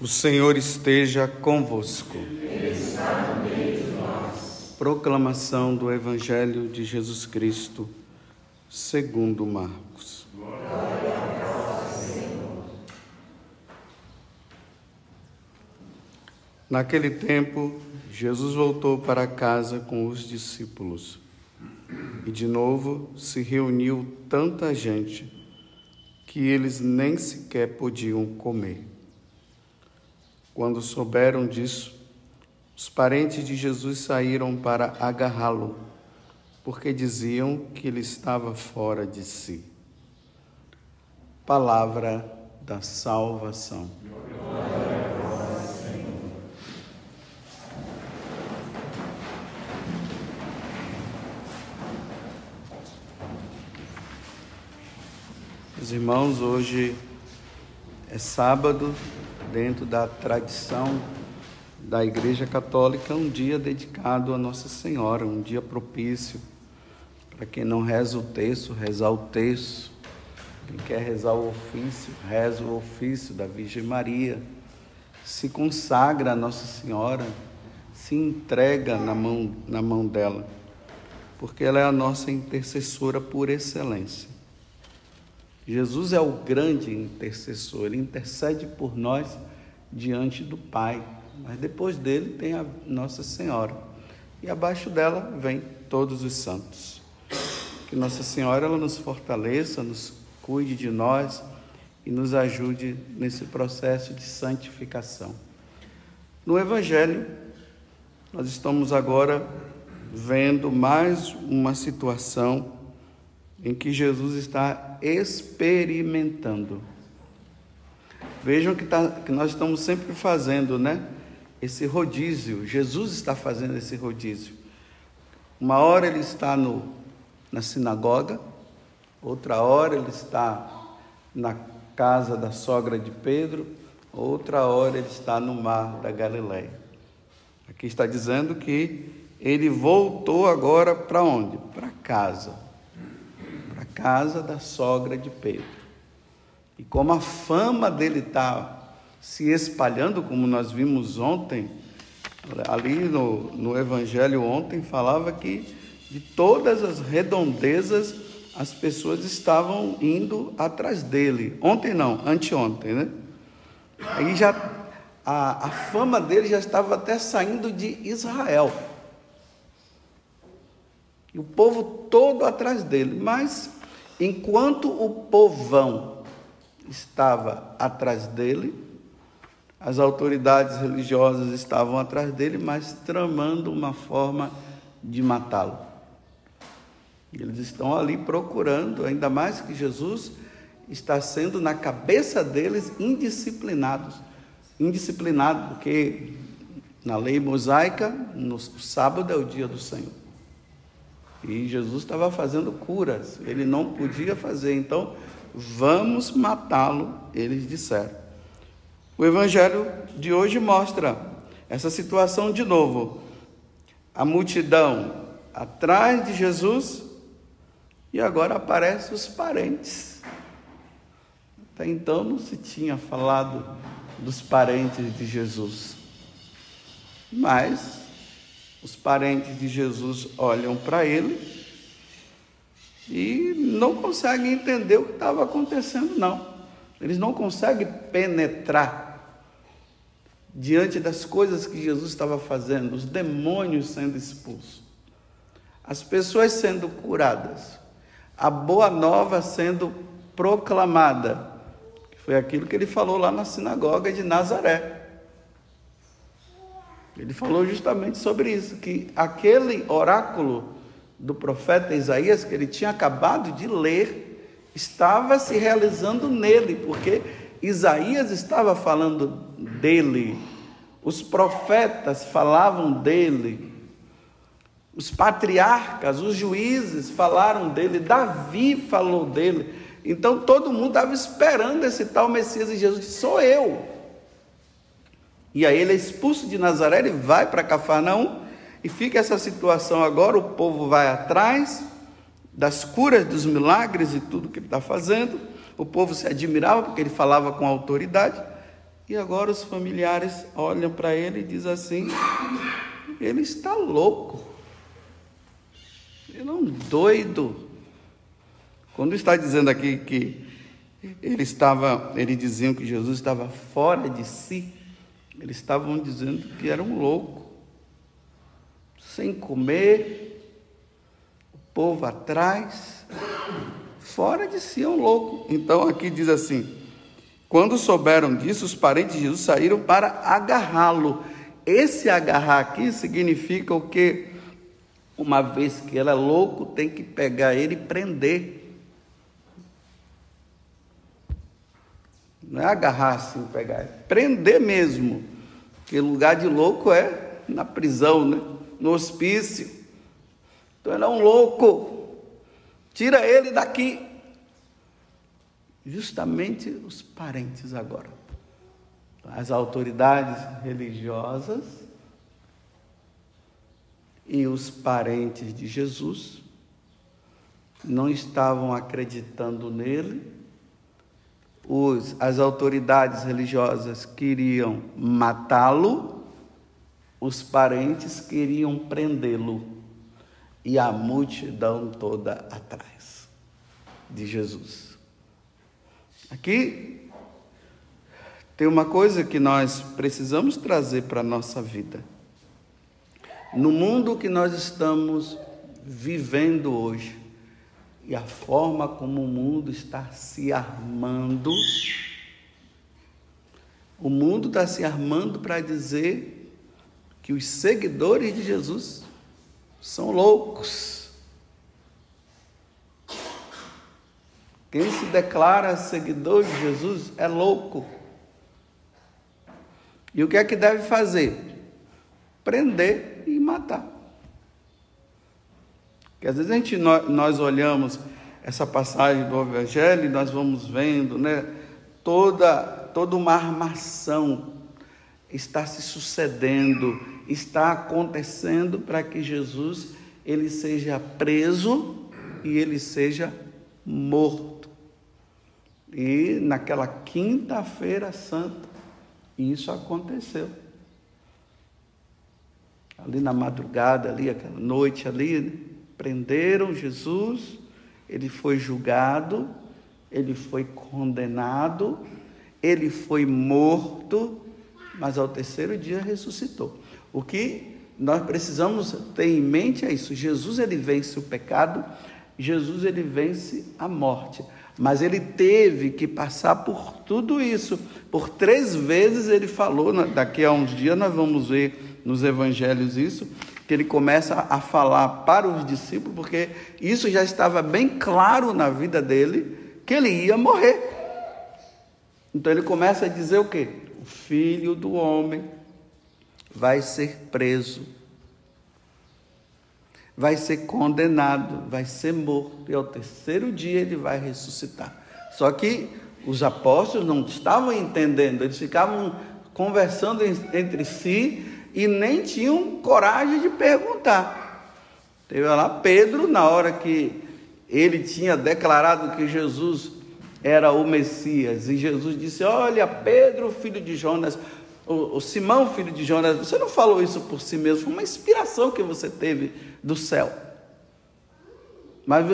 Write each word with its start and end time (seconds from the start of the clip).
O 0.00 0.08
Senhor 0.08 0.56
esteja 0.56 1.28
convosco. 1.28 2.18
Proclamação 4.76 5.76
do 5.76 5.90
Evangelho 5.90 6.68
de 6.68 6.84
Jesus 6.84 7.24
Cristo, 7.26 7.88
segundo 8.68 9.46
Marcos. 9.46 10.26
Naquele 16.68 17.10
tempo, 17.10 17.80
Jesus 18.12 18.56
voltou 18.56 18.98
para 18.98 19.28
casa 19.28 19.78
com 19.78 20.08
os 20.08 20.28
discípulos. 20.28 21.20
E 22.26 22.32
de 22.32 22.48
novo 22.48 23.10
se 23.16 23.42
reuniu 23.42 24.16
tanta 24.28 24.74
gente 24.74 25.32
que 26.26 26.40
eles 26.40 26.80
nem 26.80 27.16
sequer 27.16 27.76
podiam 27.76 28.26
comer. 28.26 28.93
Quando 30.54 30.80
souberam 30.80 31.48
disso, 31.48 32.00
os 32.76 32.88
parentes 32.88 33.44
de 33.44 33.56
Jesus 33.56 33.98
saíram 33.98 34.56
para 34.56 34.94
agarrá-lo, 35.00 35.76
porque 36.62 36.92
diziam 36.92 37.66
que 37.74 37.88
ele 37.88 37.98
estava 37.98 38.54
fora 38.54 39.04
de 39.04 39.24
si. 39.24 39.64
Palavra 41.44 42.24
da 42.62 42.80
salvação. 42.80 43.90
Meus 55.76 55.90
irmãos, 55.90 56.40
hoje 56.40 56.96
é 58.08 58.16
sábado, 58.16 58.94
dentro 59.54 59.86
da 59.86 60.08
tradição 60.08 61.00
da 61.78 62.04
Igreja 62.04 62.44
Católica, 62.44 63.14
um 63.14 63.30
dia 63.30 63.56
dedicado 63.56 64.34
a 64.34 64.38
Nossa 64.38 64.68
Senhora, 64.68 65.24
um 65.24 65.40
dia 65.40 65.62
propício 65.62 66.40
para 67.36 67.46
quem 67.46 67.64
não 67.64 67.80
reza 67.80 68.18
o 68.18 68.22
texto, 68.22 68.72
rezar 68.72 69.10
o 69.10 69.16
texto. 69.16 69.92
Quem 70.66 70.76
quer 70.78 70.98
rezar 70.98 71.34
o 71.34 71.50
ofício, 71.50 72.12
reza 72.28 72.64
o 72.64 72.76
ofício 72.76 73.32
da 73.32 73.46
Virgem 73.46 73.84
Maria. 73.84 74.42
Se 75.24 75.48
consagra 75.48 76.32
a 76.32 76.36
Nossa 76.36 76.66
Senhora, 76.66 77.24
se 77.92 78.16
entrega 78.16 78.98
na 78.98 79.14
mão, 79.14 79.54
na 79.68 79.80
mão 79.80 80.04
dela, 80.04 80.44
porque 81.38 81.62
ela 81.62 81.78
é 81.78 81.84
a 81.84 81.92
nossa 81.92 82.28
intercessora 82.28 83.20
por 83.20 83.48
excelência. 83.48 84.33
Jesus 85.66 86.12
é 86.12 86.20
o 86.20 86.30
grande 86.30 86.94
intercessor, 86.94 87.86
ele 87.86 87.96
intercede 87.96 88.66
por 88.66 88.96
nós 88.96 89.38
diante 89.90 90.42
do 90.42 90.56
Pai. 90.56 91.02
Mas 91.42 91.58
depois 91.58 91.96
dele 91.96 92.36
tem 92.38 92.52
a 92.52 92.64
Nossa 92.86 93.22
Senhora. 93.22 93.74
E 94.42 94.50
abaixo 94.50 94.90
dela 94.90 95.32
vem 95.40 95.62
todos 95.88 96.22
os 96.22 96.34
santos. 96.34 97.00
Que 97.88 97.96
Nossa 97.96 98.22
Senhora 98.22 98.66
ela 98.66 98.76
nos 98.76 98.98
fortaleça, 98.98 99.82
nos 99.82 100.12
cuide 100.42 100.76
de 100.76 100.90
nós 100.90 101.42
e 102.04 102.10
nos 102.10 102.34
ajude 102.34 102.96
nesse 103.16 103.46
processo 103.46 104.12
de 104.12 104.22
santificação. 104.22 105.34
No 106.44 106.58
Evangelho, 106.58 107.26
nós 108.32 108.46
estamos 108.48 108.92
agora 108.92 109.46
vendo 110.12 110.70
mais 110.70 111.34
uma 111.48 111.74
situação 111.74 112.73
em 113.64 113.74
que 113.74 113.90
Jesus 113.90 114.34
está 114.34 114.98
experimentando. 115.00 116.82
Vejam 118.42 118.74
que, 118.74 118.84
tá, 118.84 119.08
que 119.08 119.32
nós 119.32 119.52
estamos 119.52 119.80
sempre 119.80 120.14
fazendo, 120.14 120.78
né? 120.78 121.02
Esse 121.62 121.86
rodízio. 121.86 122.66
Jesus 122.66 123.12
está 123.12 123.34
fazendo 123.34 123.74
esse 123.74 123.96
rodízio. 123.96 124.54
Uma 125.58 125.78
hora 125.78 126.06
ele 126.06 126.18
está 126.18 126.54
no, 126.58 126.92
na 127.50 127.62
sinagoga, 127.62 128.38
outra 129.22 129.62
hora 129.62 129.96
ele 129.96 130.10
está 130.10 130.70
na 131.34 131.56
casa 131.96 132.36
da 132.36 132.52
sogra 132.52 132.98
de 132.98 133.10
Pedro, 133.10 133.66
outra 134.12 134.66
hora 134.66 134.98
ele 134.98 135.08
está 135.08 135.40
no 135.40 135.54
mar 135.54 136.00
da 136.02 136.10
Galileia. 136.10 136.70
Aqui 137.66 137.86
está 137.86 138.04
dizendo 138.04 138.56
que 138.56 139.08
ele 139.40 139.70
voltou 139.70 140.46
agora 140.46 140.94
para 140.94 141.22
onde? 141.22 141.56
Para 141.72 141.88
casa 142.02 142.63
casa 143.94 144.42
da 144.42 144.58
sogra 144.58 145.16
de 145.16 145.30
Pedro. 145.30 145.64
E 146.78 146.82
como 146.82 147.12
a 147.12 147.20
fama 147.20 147.90
dele 147.90 148.18
está 148.18 148.96
se 149.20 149.50
espalhando, 149.50 150.22
como 150.22 150.46
nós 150.46 150.72
vimos 150.72 151.18
ontem, 151.18 151.70
ali 152.68 152.96
no, 152.96 153.52
no 153.52 153.78
Evangelho 153.78 154.42
ontem, 154.42 154.82
falava 154.82 155.32
que 155.32 155.74
de 156.10 156.20
todas 156.20 156.82
as 156.82 157.00
redondezas 157.00 158.14
as 158.56 158.72
pessoas 158.72 159.24
estavam 159.24 159.96
indo 160.00 160.52
atrás 160.58 161.02
dele. 161.02 161.58
Ontem 161.60 161.94
não, 161.94 162.20
anteontem, 162.26 162.92
né? 162.92 163.08
Aí 163.98 164.36
já 164.36 164.50
a, 165.24 165.66
a 165.66 165.70
fama 165.70 166.20
dele 166.20 166.48
já 166.48 166.58
estava 166.58 166.94
até 166.94 167.18
saindo 167.18 167.72
de 167.72 167.98
Israel. 168.06 168.72
E 171.32 171.38
o 171.38 171.42
povo 171.42 171.82
todo 172.10 172.44
atrás 172.44 172.84
dele. 172.84 173.18
Mas 173.18 173.70
Enquanto 174.18 174.88
o 174.90 175.10
povão 175.24 176.22
estava 176.88 177.74
atrás 177.78 178.26
dele, 178.26 178.74
as 179.80 179.98
autoridades 179.98 180.78
religiosas 180.78 181.52
estavam 181.52 181.98
atrás 181.98 182.32
dele, 182.32 182.56
mas 182.58 182.96
tramando 183.04 183.70
uma 183.70 183.92
forma 183.92 184.50
de 185.02 185.22
matá-lo. 185.22 185.78
Eles 187.32 187.58
estão 187.58 187.96
ali 187.96 188.16
procurando, 188.16 189.04
ainda 189.04 189.28
mais 189.28 189.60
que 189.60 189.74
Jesus 189.74 190.32
está 190.88 191.20
sendo 191.20 191.60
na 191.60 191.74
cabeça 191.74 192.44
deles 192.44 192.92
indisciplinados. 192.98 194.14
Indisciplinado, 194.78 195.74
porque 195.74 196.34
na 197.04 197.16
lei 197.16 197.38
mosaica, 197.40 198.10
no 198.34 198.58
sábado 198.58 199.32
é 199.32 199.36
o 199.36 199.44
dia 199.44 199.68
do 199.68 199.78
Senhor. 199.78 200.23
E 201.46 201.68
Jesus 201.68 202.02
estava 202.02 202.30
fazendo 202.30 202.72
curas, 202.72 203.38
ele 203.44 203.64
não 203.64 203.92
podia 203.92 204.34
fazer, 204.34 204.74
então 204.74 205.14
vamos 205.54 206.30
matá-lo, 206.30 207.18
eles 207.34 207.68
disseram. 207.68 208.10
O 209.16 209.24
evangelho 209.24 209.86
de 210.16 210.32
hoje 210.32 210.58
mostra 210.58 211.16
essa 211.68 211.90
situação 211.90 212.50
de 212.50 212.64
novo. 212.64 213.22
A 214.14 214.24
multidão 214.24 215.24
atrás 215.52 216.26
de 216.26 216.34
Jesus 216.34 217.02
e 218.12 218.20
agora 218.20 218.54
aparecem 218.54 219.14
os 219.14 219.26
parentes. 219.26 220.22
Até 221.74 221.86
então 221.86 222.24
não 222.24 222.38
se 222.38 222.56
tinha 222.56 222.96
falado 222.96 223.64
dos 224.18 224.40
parentes 224.40 225.16
de 225.16 225.26
Jesus. 225.26 225.96
Mas 227.32 228.03
os 228.84 228.94
parentes 228.94 229.58
de 229.58 229.66
Jesus 229.66 230.28
olham 230.36 230.76
para 230.76 231.06
ele 231.06 231.40
e 233.08 233.54
não 233.56 233.96
conseguem 233.96 234.52
entender 234.52 234.98
o 234.98 235.06
que 235.06 235.12
estava 235.12 235.42
acontecendo, 235.42 236.18
não. 236.18 236.54
Eles 237.00 237.16
não 237.16 237.32
conseguem 237.32 237.90
penetrar 238.12 239.40
diante 240.54 241.00
das 241.00 241.24
coisas 241.24 241.66
que 241.66 241.82
Jesus 241.82 242.10
estava 242.10 242.38
fazendo, 242.38 242.94
os 242.94 243.06
demônios 243.06 243.88
sendo 243.88 244.18
expulsos, 244.18 244.82
as 245.82 246.02
pessoas 246.02 246.52
sendo 246.52 246.88
curadas, 246.88 247.78
a 248.36 248.50
boa 248.50 248.90
nova 248.90 249.40
sendo 249.40 249.92
proclamada, 250.36 251.52
foi 252.24 252.36
aquilo 252.36 252.66
que 252.66 252.76
ele 252.76 252.86
falou 252.86 253.16
lá 253.16 253.32
na 253.32 253.44
sinagoga 253.44 254.12
de 254.12 254.22
Nazaré. 254.22 255.03
Ele 257.16 257.32
falou 257.32 257.64
justamente 257.64 258.18
sobre 258.18 258.52
isso, 258.52 258.76
que 258.76 259.10
aquele 259.14 259.84
oráculo 259.88 260.74
do 261.18 261.34
profeta 261.34 261.94
Isaías, 261.94 262.44
que 262.44 262.54
ele 262.54 262.66
tinha 262.66 262.90
acabado 262.90 263.52
de 263.52 263.68
ler, 263.68 264.70
estava 264.74 265.38
se 265.38 265.56
realizando 265.56 266.28
nele, 266.28 266.74
porque 266.74 267.22
Isaías 267.62 268.30
estava 268.30 268.74
falando 268.74 269.28
dele, 269.80 270.36
os 271.02 271.22
profetas 271.22 272.24
falavam 272.24 272.90
dele, 272.92 273.72
os 274.96 275.10
patriarcas, 275.10 276.20
os 276.20 276.34
juízes 276.34 277.10
falaram 277.10 277.68
dele, 277.68 278.00
Davi 278.00 278.76
falou 278.76 279.26
dele. 279.26 279.74
Então 280.04 280.40
todo 280.40 280.72
mundo 280.72 280.88
estava 280.88 281.14
esperando 281.14 281.84
esse 281.84 282.06
tal 282.06 282.28
Messias 282.28 282.68
e 282.70 282.76
Jesus 282.76 283.00
disse: 283.00 283.20
Sou 283.20 283.40
eu. 283.40 283.93
E 285.54 285.64
aí 285.64 285.78
ele 285.78 285.92
é 285.92 285.94
expulso 285.94 286.48
de 286.48 286.58
Nazaré, 286.58 286.98
ele 286.98 287.10
vai 287.10 287.48
para 287.48 287.62
Cafarnaum 287.62 288.42
e 288.82 288.88
fica 288.88 289.18
essa 289.18 289.38
situação 289.38 290.02
agora, 290.02 290.36
o 290.36 290.50
povo 290.50 290.88
vai 290.88 291.06
atrás 291.06 291.84
das 292.52 292.84
curas, 292.84 293.24
dos 293.24 293.46
milagres 293.46 294.14
e 294.14 294.20
tudo 294.20 294.48
que 294.48 294.58
ele 294.58 294.66
está 294.66 294.80
fazendo. 294.80 295.40
O 295.76 295.86
povo 295.86 296.14
se 296.14 296.26
admirava 296.26 296.82
porque 296.82 297.00
ele 297.00 297.10
falava 297.10 297.52
com 297.52 297.66
autoridade. 297.66 298.40
E 299.08 299.16
agora 299.16 299.50
os 299.50 299.62
familiares 299.62 300.46
olham 300.54 300.90
para 300.90 301.14
ele 301.14 301.40
e 301.40 301.44
dizem 301.44 301.72
assim: 301.72 302.08
ele 303.20 303.42
está 303.42 303.74
louco. 303.74 304.42
Ele 306.28 306.48
é 306.48 306.52
um 306.52 306.64
doido. 306.64 307.68
Quando 308.94 309.14
está 309.14 309.36
dizendo 309.36 309.68
aqui 309.68 309.98
que 309.98 310.46
ele 311.22 311.42
estava, 311.42 312.12
eles 312.16 312.38
diziam 312.38 312.72
que 312.72 312.86
Jesus 312.86 313.18
estava 313.18 313.48
fora 313.48 314.08
de 314.08 314.26
si, 314.26 314.72
eles 315.40 315.56
estavam 315.56 315.98
dizendo 315.98 316.46
que 316.56 316.68
era 316.68 316.82
um 316.82 316.98
louco, 316.98 317.44
sem 318.98 319.32
comer, 319.32 320.40
o 321.52 321.58
povo 321.72 322.06
atrás, 322.06 323.04
fora 324.00 324.46
de 324.46 324.60
si 324.60 324.82
é 324.82 324.88
um 324.88 325.00
louco. 325.00 325.52
Então 325.52 325.88
aqui 325.88 326.08
diz 326.08 326.28
assim: 326.28 326.84
quando 327.48 327.78
souberam 327.78 328.34
disso, 328.34 328.64
os 328.64 328.74
parentes 328.74 329.16
de 329.16 329.22
Jesus 329.22 329.40
saíram 329.40 329.80
para 329.80 330.08
agarrá-lo. 330.24 331.24
Esse 331.64 332.10
agarrar 332.10 332.58
aqui 332.58 332.90
significa 332.90 333.72
o 333.74 333.80
que? 333.80 334.26
Uma 335.16 335.40
vez 335.40 335.80
que 335.80 335.96
ele 335.96 336.10
é 336.10 336.14
louco, 336.14 336.66
tem 336.66 336.88
que 336.90 337.02
pegar 337.02 337.54
ele 337.54 337.74
e 337.74 337.76
prender. 337.76 338.63
Não 342.48 342.62
é 342.62 342.64
agarrar 342.66 343.14
assim, 343.14 343.46
pegar, 343.52 343.80
é 343.80 343.84
prender 343.84 344.60
mesmo. 344.60 345.24
Porque 345.78 346.00
lugar 346.00 346.36
de 346.36 346.46
louco 346.46 346.92
é 346.92 347.40
na 347.48 347.64
prisão, 347.64 348.24
né? 348.24 348.40
no 348.80 348.90
hospício. 348.90 349.70
Então 350.80 350.92
ele 350.92 351.04
é 351.04 351.08
um 351.08 351.20
louco. 351.20 352.18
Tira 352.92 353.26
ele 353.26 353.50
daqui 353.50 354.06
justamente 355.84 356.70
os 356.70 357.02
parentes 357.02 357.74
agora. 357.74 358.08
As 359.24 359.50
autoridades 359.50 360.62
religiosas 360.62 361.64
e 364.26 364.46
os 364.46 364.70
parentes 364.70 365.54
de 365.54 365.66
Jesus 365.66 366.42
não 367.82 368.08
estavam 368.08 368.72
acreditando 368.72 369.70
nele. 369.70 370.32
Os, 371.66 372.14
as 372.20 372.38
autoridades 372.38 373.24
religiosas 373.24 374.04
queriam 374.04 374.82
matá-lo, 374.96 376.24
os 377.20 377.42
parentes 377.42 378.20
queriam 378.20 378.78
prendê-lo 378.78 379.64
e 380.64 380.78
a 380.78 380.92
multidão 380.92 381.90
toda 381.90 382.32
atrás 382.50 383.28
de 384.10 384.26
Jesus. 384.26 384.98
Aqui 386.30 387.10
tem 388.56 388.66
uma 388.66 388.84
coisa 388.84 389.24
que 389.24 389.40
nós 389.40 389.80
precisamos 389.96 390.56
trazer 390.56 391.04
para 391.04 391.20
a 391.20 391.24
nossa 391.24 391.60
vida. 391.60 392.04
No 393.52 393.70
mundo 393.70 394.16
que 394.16 394.28
nós 394.28 394.52
estamos 394.52 395.38
vivendo 395.84 396.72
hoje, 396.72 397.23
e 398.06 398.14
a 398.14 398.22
forma 398.22 398.86
como 398.86 399.24
o 399.24 399.28
mundo 399.28 399.70
está 399.70 400.10
se 400.12 400.52
armando, 400.52 401.50
o 403.98 404.10
mundo 404.10 404.48
está 404.48 404.66
se 404.66 404.84
armando 404.84 405.40
para 405.40 405.60
dizer 405.60 406.52
que 407.22 407.32
os 407.32 407.46
seguidores 407.46 408.34
de 408.34 408.42
Jesus 408.42 409.02
são 409.80 410.10
loucos. 410.10 411.10
Quem 414.70 414.90
se 414.90 415.06
declara 415.06 415.76
seguidor 415.76 416.44
de 416.44 416.60
Jesus 416.60 417.12
é 417.16 417.28
louco. 417.28 417.86
E 420.12 420.22
o 420.22 420.28
que 420.28 420.36
é 420.36 420.44
que 420.44 420.56
deve 420.56 420.82
fazer? 420.82 421.38
Prender 422.42 423.24
e 423.26 423.38
matar. 423.38 423.88
Porque 426.24 426.30
às 426.30 426.36
vezes 426.36 426.50
a 426.50 426.54
gente, 426.54 426.78
nós 426.78 427.38
olhamos 427.38 428.00
essa 428.42 428.66
passagem 428.66 429.28
do 429.28 429.42
Evangelho 429.42 430.06
e 430.06 430.08
nós 430.08 430.30
vamos 430.30 430.66
vendo, 430.66 431.18
né? 431.18 431.44
Toda, 432.02 432.62
toda 432.94 433.14
uma 433.14 433.34
armação 433.34 434.54
está 435.30 435.66
se 435.66 435.82
sucedendo, 435.82 436.98
está 437.28 437.72
acontecendo 437.72 438.78
para 438.78 439.02
que 439.02 439.22
Jesus 439.22 439.88
ele 440.24 440.48
seja 440.48 440.98
preso 440.98 442.08
e 442.42 442.56
ele 442.56 442.78
seja 442.78 443.30
morto. 443.84 444.70
E 445.92 446.38
naquela 446.40 446.86
quinta-feira 446.86 448.12
santa, 448.12 448.66
isso 449.38 449.70
aconteceu. 449.70 450.48
Ali 452.96 453.20
na 453.20 453.34
madrugada, 453.34 454.08
ali, 454.08 454.30
aquela 454.30 454.58
noite 454.58 455.06
ali, 455.06 455.73
prenderam 455.96 456.74
Jesus, 456.74 457.58
ele 458.08 458.28
foi 458.28 458.58
julgado, 458.58 459.48
ele 460.10 460.34
foi 460.34 460.64
condenado, 460.64 461.98
ele 462.62 462.90
foi 462.90 463.26
morto, 463.26 464.40
mas 464.98 465.18
ao 465.18 465.28
terceiro 465.28 465.76
dia 465.76 466.00
ressuscitou. 466.00 466.78
O 467.12 467.22
que 467.22 467.74
nós 467.98 468.22
precisamos 468.22 468.92
ter 469.14 469.26
em 469.26 469.40
mente 469.40 469.84
é 469.84 469.92
isso: 469.92 470.14
Jesus 470.14 470.58
ele 470.58 470.76
vence 470.76 471.18
o 471.18 471.22
pecado, 471.22 471.84
Jesus 472.38 472.84
ele 472.84 473.02
vence 473.02 473.64
a 473.78 473.88
morte. 473.88 474.44
Mas 474.76 475.02
ele 475.02 475.20
teve 475.20 475.90
que 475.90 476.06
passar 476.08 476.56
por 476.56 476.94
tudo 477.06 477.40
isso. 477.40 477.78
Por 478.10 478.28
três 478.28 478.74
vezes 478.74 479.28
ele 479.28 479.46
falou, 479.46 479.92
daqui 480.08 480.44
a 480.44 480.50
uns 480.50 480.76
dias 480.76 480.98
nós 480.98 481.14
vamos 481.14 481.48
ver 481.48 482.00
nos 482.04 482.24
evangelhos 482.24 482.96
isso, 482.96 483.26
que 483.66 483.74
ele 483.74 483.84
começa 483.84 484.46
a 484.48 484.60
falar 484.60 485.08
para 485.24 485.48
os 485.48 485.64
discípulos, 485.64 486.14
porque 486.14 486.50
isso 486.80 487.10
já 487.10 487.22
estava 487.22 487.62
bem 487.62 487.98
claro 487.98 488.52
na 488.52 488.68
vida 488.68 489.00
dele, 489.00 489.80
que 489.86 489.94
ele 489.94 490.10
ia 490.26 490.36
morrer. 490.36 490.90
Então 492.34 492.52
ele 492.52 492.62
começa 492.62 493.06
a 493.06 493.08
dizer 493.08 493.38
o 493.38 493.44
quê? 493.44 493.68
O 494.00 494.04
filho 494.04 494.74
do 494.74 494.92
homem 494.92 495.44
vai 496.54 496.82
ser 496.82 497.28
preso 497.30 497.82
vai 500.16 500.36
ser 500.36 500.58
condenado, 500.58 501.68
vai 501.68 501.84
ser 501.84 502.12
morto, 502.12 502.70
e 502.70 502.74
ao 502.74 502.84
terceiro 502.84 503.50
dia 503.50 503.80
ele 503.80 503.96
vai 503.96 504.18
ressuscitar. 504.18 504.94
Só 505.32 505.50
que 505.50 505.90
os 506.26 506.42
apóstolos 506.42 507.06
não 507.06 507.22
estavam 507.22 507.72
entendendo, 507.72 508.42
eles 508.42 508.56
ficavam 508.56 509.14
conversando 509.52 510.24
entre 510.24 510.84
si 510.84 511.44
e 511.74 511.88
nem 511.88 512.22
tinham 512.22 512.76
coragem 512.76 513.40
de 513.40 513.48
perguntar. 513.50 514.44
Teve 515.28 515.42
lá 515.42 515.68
Pedro, 515.68 516.28
na 516.28 516.48
hora 516.48 516.70
que 516.70 517.20
ele 517.68 518.04
tinha 518.04 518.36
declarado 518.36 519.16
que 519.16 519.26
Jesus 519.26 519.90
era 520.42 520.70
o 520.70 520.86
Messias, 520.86 521.68
e 521.68 521.76
Jesus 521.76 522.18
disse: 522.18 522.44
Olha, 522.44 522.86
Pedro, 522.86 523.50
filho 523.50 523.80
de 523.80 523.96
Jonas, 523.96 524.38
o, 524.86 525.16
o 525.16 525.20
Simão, 525.20 525.74
filho 525.74 525.90
de 525.90 526.04
Jonas, 526.04 526.36
você 526.36 526.58
não 526.58 526.68
falou 526.68 527.02
isso 527.02 527.22
por 527.22 527.40
si 527.40 527.56
mesmo, 527.56 527.84
foi 527.84 527.92
uma 527.92 528.02
inspiração 528.02 528.70
que 528.70 528.82
você 528.82 529.08
teve 529.08 529.52
do 529.82 529.96
céu. 529.96 530.30
Mas 532.06 532.26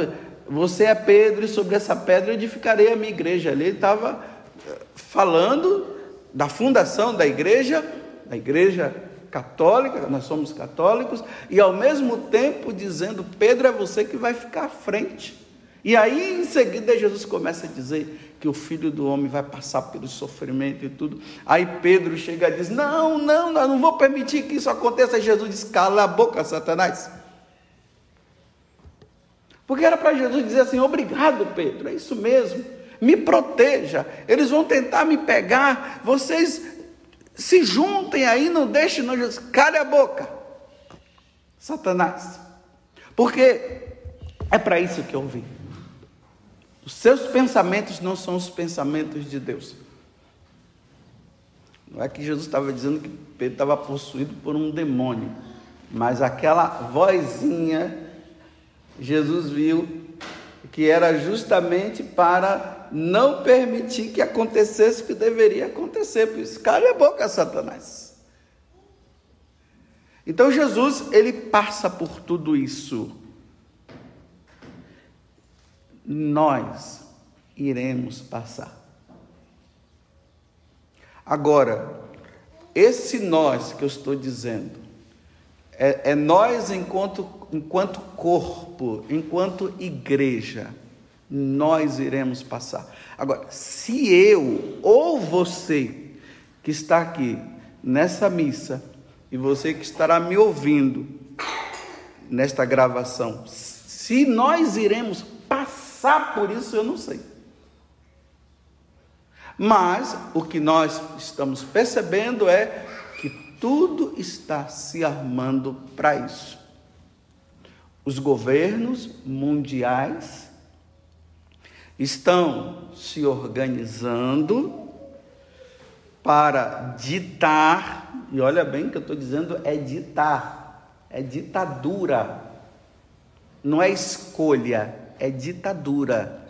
você 0.47 0.85
é 0.85 0.95
Pedro, 0.95 1.45
e 1.45 1.49
sobre 1.49 1.77
essa 1.77 1.95
pedra 1.95 2.35
edificarei 2.35 2.93
a 2.93 2.97
minha 2.97 3.11
igreja. 3.11 3.53
Ali 3.53 3.67
ele 3.67 3.77
estava 3.77 4.21
eh, 4.69 4.79
falando 4.97 5.87
da 6.35 6.49
fundação 6.49 7.15
da 7.15 7.25
igreja, 7.25 7.85
da 8.27 8.37
igreja 8.37 9.10
católica, 9.31 10.07
nós 10.09 10.25
somos 10.25 10.53
católicos, 10.53 11.23
e 11.49 11.61
ao 11.61 11.73
mesmo 11.73 12.17
tempo 12.29 12.73
dizendo: 12.73 13.25
Pedro 13.39 13.69
é 13.69 13.73
você 13.73 14.05
que 14.05 14.17
vai 14.17 14.35
ficar 14.35 14.65
à 14.65 14.69
frente. 14.69 15.39
E 15.83 15.97
aí 15.97 16.41
em 16.41 16.45
seguida 16.45 16.99
Jesus 16.99 17.25
começa 17.25 17.67
a 17.67 17.71
dizer: 17.71 18.31
que 18.41 18.49
o 18.49 18.55
filho 18.55 18.91
do 18.91 19.07
homem 19.07 19.29
vai 19.29 19.43
passar 19.43 19.83
pelo 19.83 20.09
sofrimento 20.09 20.85
e 20.85 20.89
tudo. 20.89 21.21
Aí 21.45 21.67
Pedro 21.83 22.17
chega 22.17 22.49
e 22.49 22.57
diz: 22.57 22.71
Não, 22.71 23.19
não, 23.19 23.53
não 23.53 23.79
vou 23.79 23.99
permitir 23.99 24.45
que 24.45 24.55
isso 24.55 24.71
aconteça. 24.71 25.17
Aí 25.17 25.23
Jesus 25.23 25.49
diz: 25.51 25.65
Cala 25.65 26.05
a 26.05 26.09
boca, 26.09 26.43
Satanás. 26.43 27.11
Porque 29.67 29.85
era 29.85 29.99
para 29.99 30.15
Jesus 30.15 30.43
dizer 30.43 30.61
assim: 30.61 30.81
Obrigado, 30.81 31.55
Pedro, 31.55 31.91
é 31.91 31.93
isso 31.93 32.17
mesmo. 32.17 32.65
Me 32.99 33.17
proteja. 33.17 34.07
Eles 34.27 34.49
vão 34.51 34.65
tentar 34.65 35.05
me 35.05 35.19
pegar. 35.19 36.01
Vocês 36.03 36.80
se 37.35 37.65
juntem 37.65 38.27
aí, 38.27 38.49
não 38.49 38.67
deixem, 38.67 39.05
não. 39.05 39.17
Jesus, 39.17 39.39
cale 39.51 39.79
a 39.79 39.85
boca, 39.85 40.29
Satanás. 41.59 42.39
Porque 43.17 43.89
é 44.51 44.59
para 44.59 44.81
isso 44.81 45.03
que 45.03 45.15
eu 45.15 45.27
vim. 45.27 45.45
Os 46.85 46.93
seus 46.93 47.23
pensamentos 47.29 48.01
não 48.01 48.17
são 48.17 48.37
os 48.37 48.49
pensamentos 48.49 49.31
de 49.31 49.39
Deus. 49.39 49.75
Não 51.91 52.03
é 52.03 52.09
que 52.09 52.23
Jesus 52.23 52.47
estava 52.47 52.73
dizendo 52.73 53.01
que 53.01 53.09
Pedro 53.09 53.55
estava 53.55 53.77
possuído 53.77 54.35
por 54.43 54.55
um 54.55 54.71
demônio, 54.71 55.31
mas 55.91 56.23
aquela 56.23 56.67
vozinha, 56.93 58.11
Jesus 58.99 59.51
viu 59.51 60.00
que 60.71 60.89
era 60.89 61.19
justamente 61.19 62.03
para 62.03 62.89
não 62.93 63.43
permitir 63.43 64.13
que 64.13 64.23
acontecesse 64.23 65.03
o 65.03 65.07
que 65.07 65.15
deveria 65.15 65.67
acontecer. 65.67 66.27
Por 66.27 66.39
isso, 66.39 66.61
cale 66.61 66.87
a 66.87 66.95
boca, 66.95 67.29
Satanás. 67.29 68.11
Então 70.27 70.51
Jesus, 70.51 71.13
ele 71.13 71.33
passa 71.33 71.91
por 71.91 72.21
tudo 72.21 72.57
isso. 72.57 73.17
Nós 76.05 77.01
iremos 77.57 78.21
passar. 78.21 78.77
Agora, 81.25 82.01
esse 82.75 83.19
nós 83.19 83.73
que 83.73 83.83
eu 83.83 83.89
estou 83.89 84.15
dizendo, 84.17 84.79
é, 85.73 86.11
é 86.11 86.15
nós 86.15 86.71
enquanto, 86.71 87.25
enquanto 87.53 88.01
corpo, 88.17 89.05
enquanto 89.09 89.75
igreja, 89.79 90.75
nós 91.31 91.99
iremos 91.99 92.43
passar. 92.43 92.87
Agora, 93.17 93.47
se 93.51 94.13
eu 94.13 94.79
ou 94.83 95.21
você 95.21 96.11
que 96.63 96.71
está 96.71 97.01
aqui 97.01 97.39
nessa 97.83 98.29
missa 98.29 98.83
e 99.31 99.37
você 99.37 99.73
que 99.73 99.85
estará 99.85 100.19
me 100.19 100.37
ouvindo 100.37 101.07
nesta 102.29 102.65
gravação, 102.65 103.45
se 103.47 104.27
nós 104.27 104.77
iremos 104.77 105.23
passar 105.49 106.35
por 106.35 106.51
isso, 106.51 106.75
eu 106.75 106.83
não 106.83 106.97
sei. 106.97 107.21
Mas 109.57 110.17
o 110.35 110.43
que 110.43 110.59
nós 110.59 111.01
estamos 111.19 111.63
percebendo 111.63 112.49
é 112.49 112.87
que 113.21 113.29
tudo 113.61 114.15
está 114.17 114.69
se 114.69 115.05
armando 115.05 115.77
para 115.95 116.17
isso. 116.17 116.60
Os 118.05 118.19
governos 118.19 119.11
mundiais 119.25 120.51
estão 121.99 122.89
se 122.95 123.27
organizando 123.27 124.89
para 126.23 126.95
ditar, 126.99 128.13
e 128.33 128.41
olha 128.41 128.65
bem 128.65 128.89
que 128.89 128.97
eu 128.97 129.01
estou 129.01 129.17
dizendo 129.17 129.61
é 129.65 129.77
ditar, 129.77 131.07
é 131.11 131.23
ditadura, 131.23 132.43
não 133.63 133.83
é 133.83 133.91
escolha, 133.91 134.95
é 135.19 135.29
ditadura. 135.29 136.41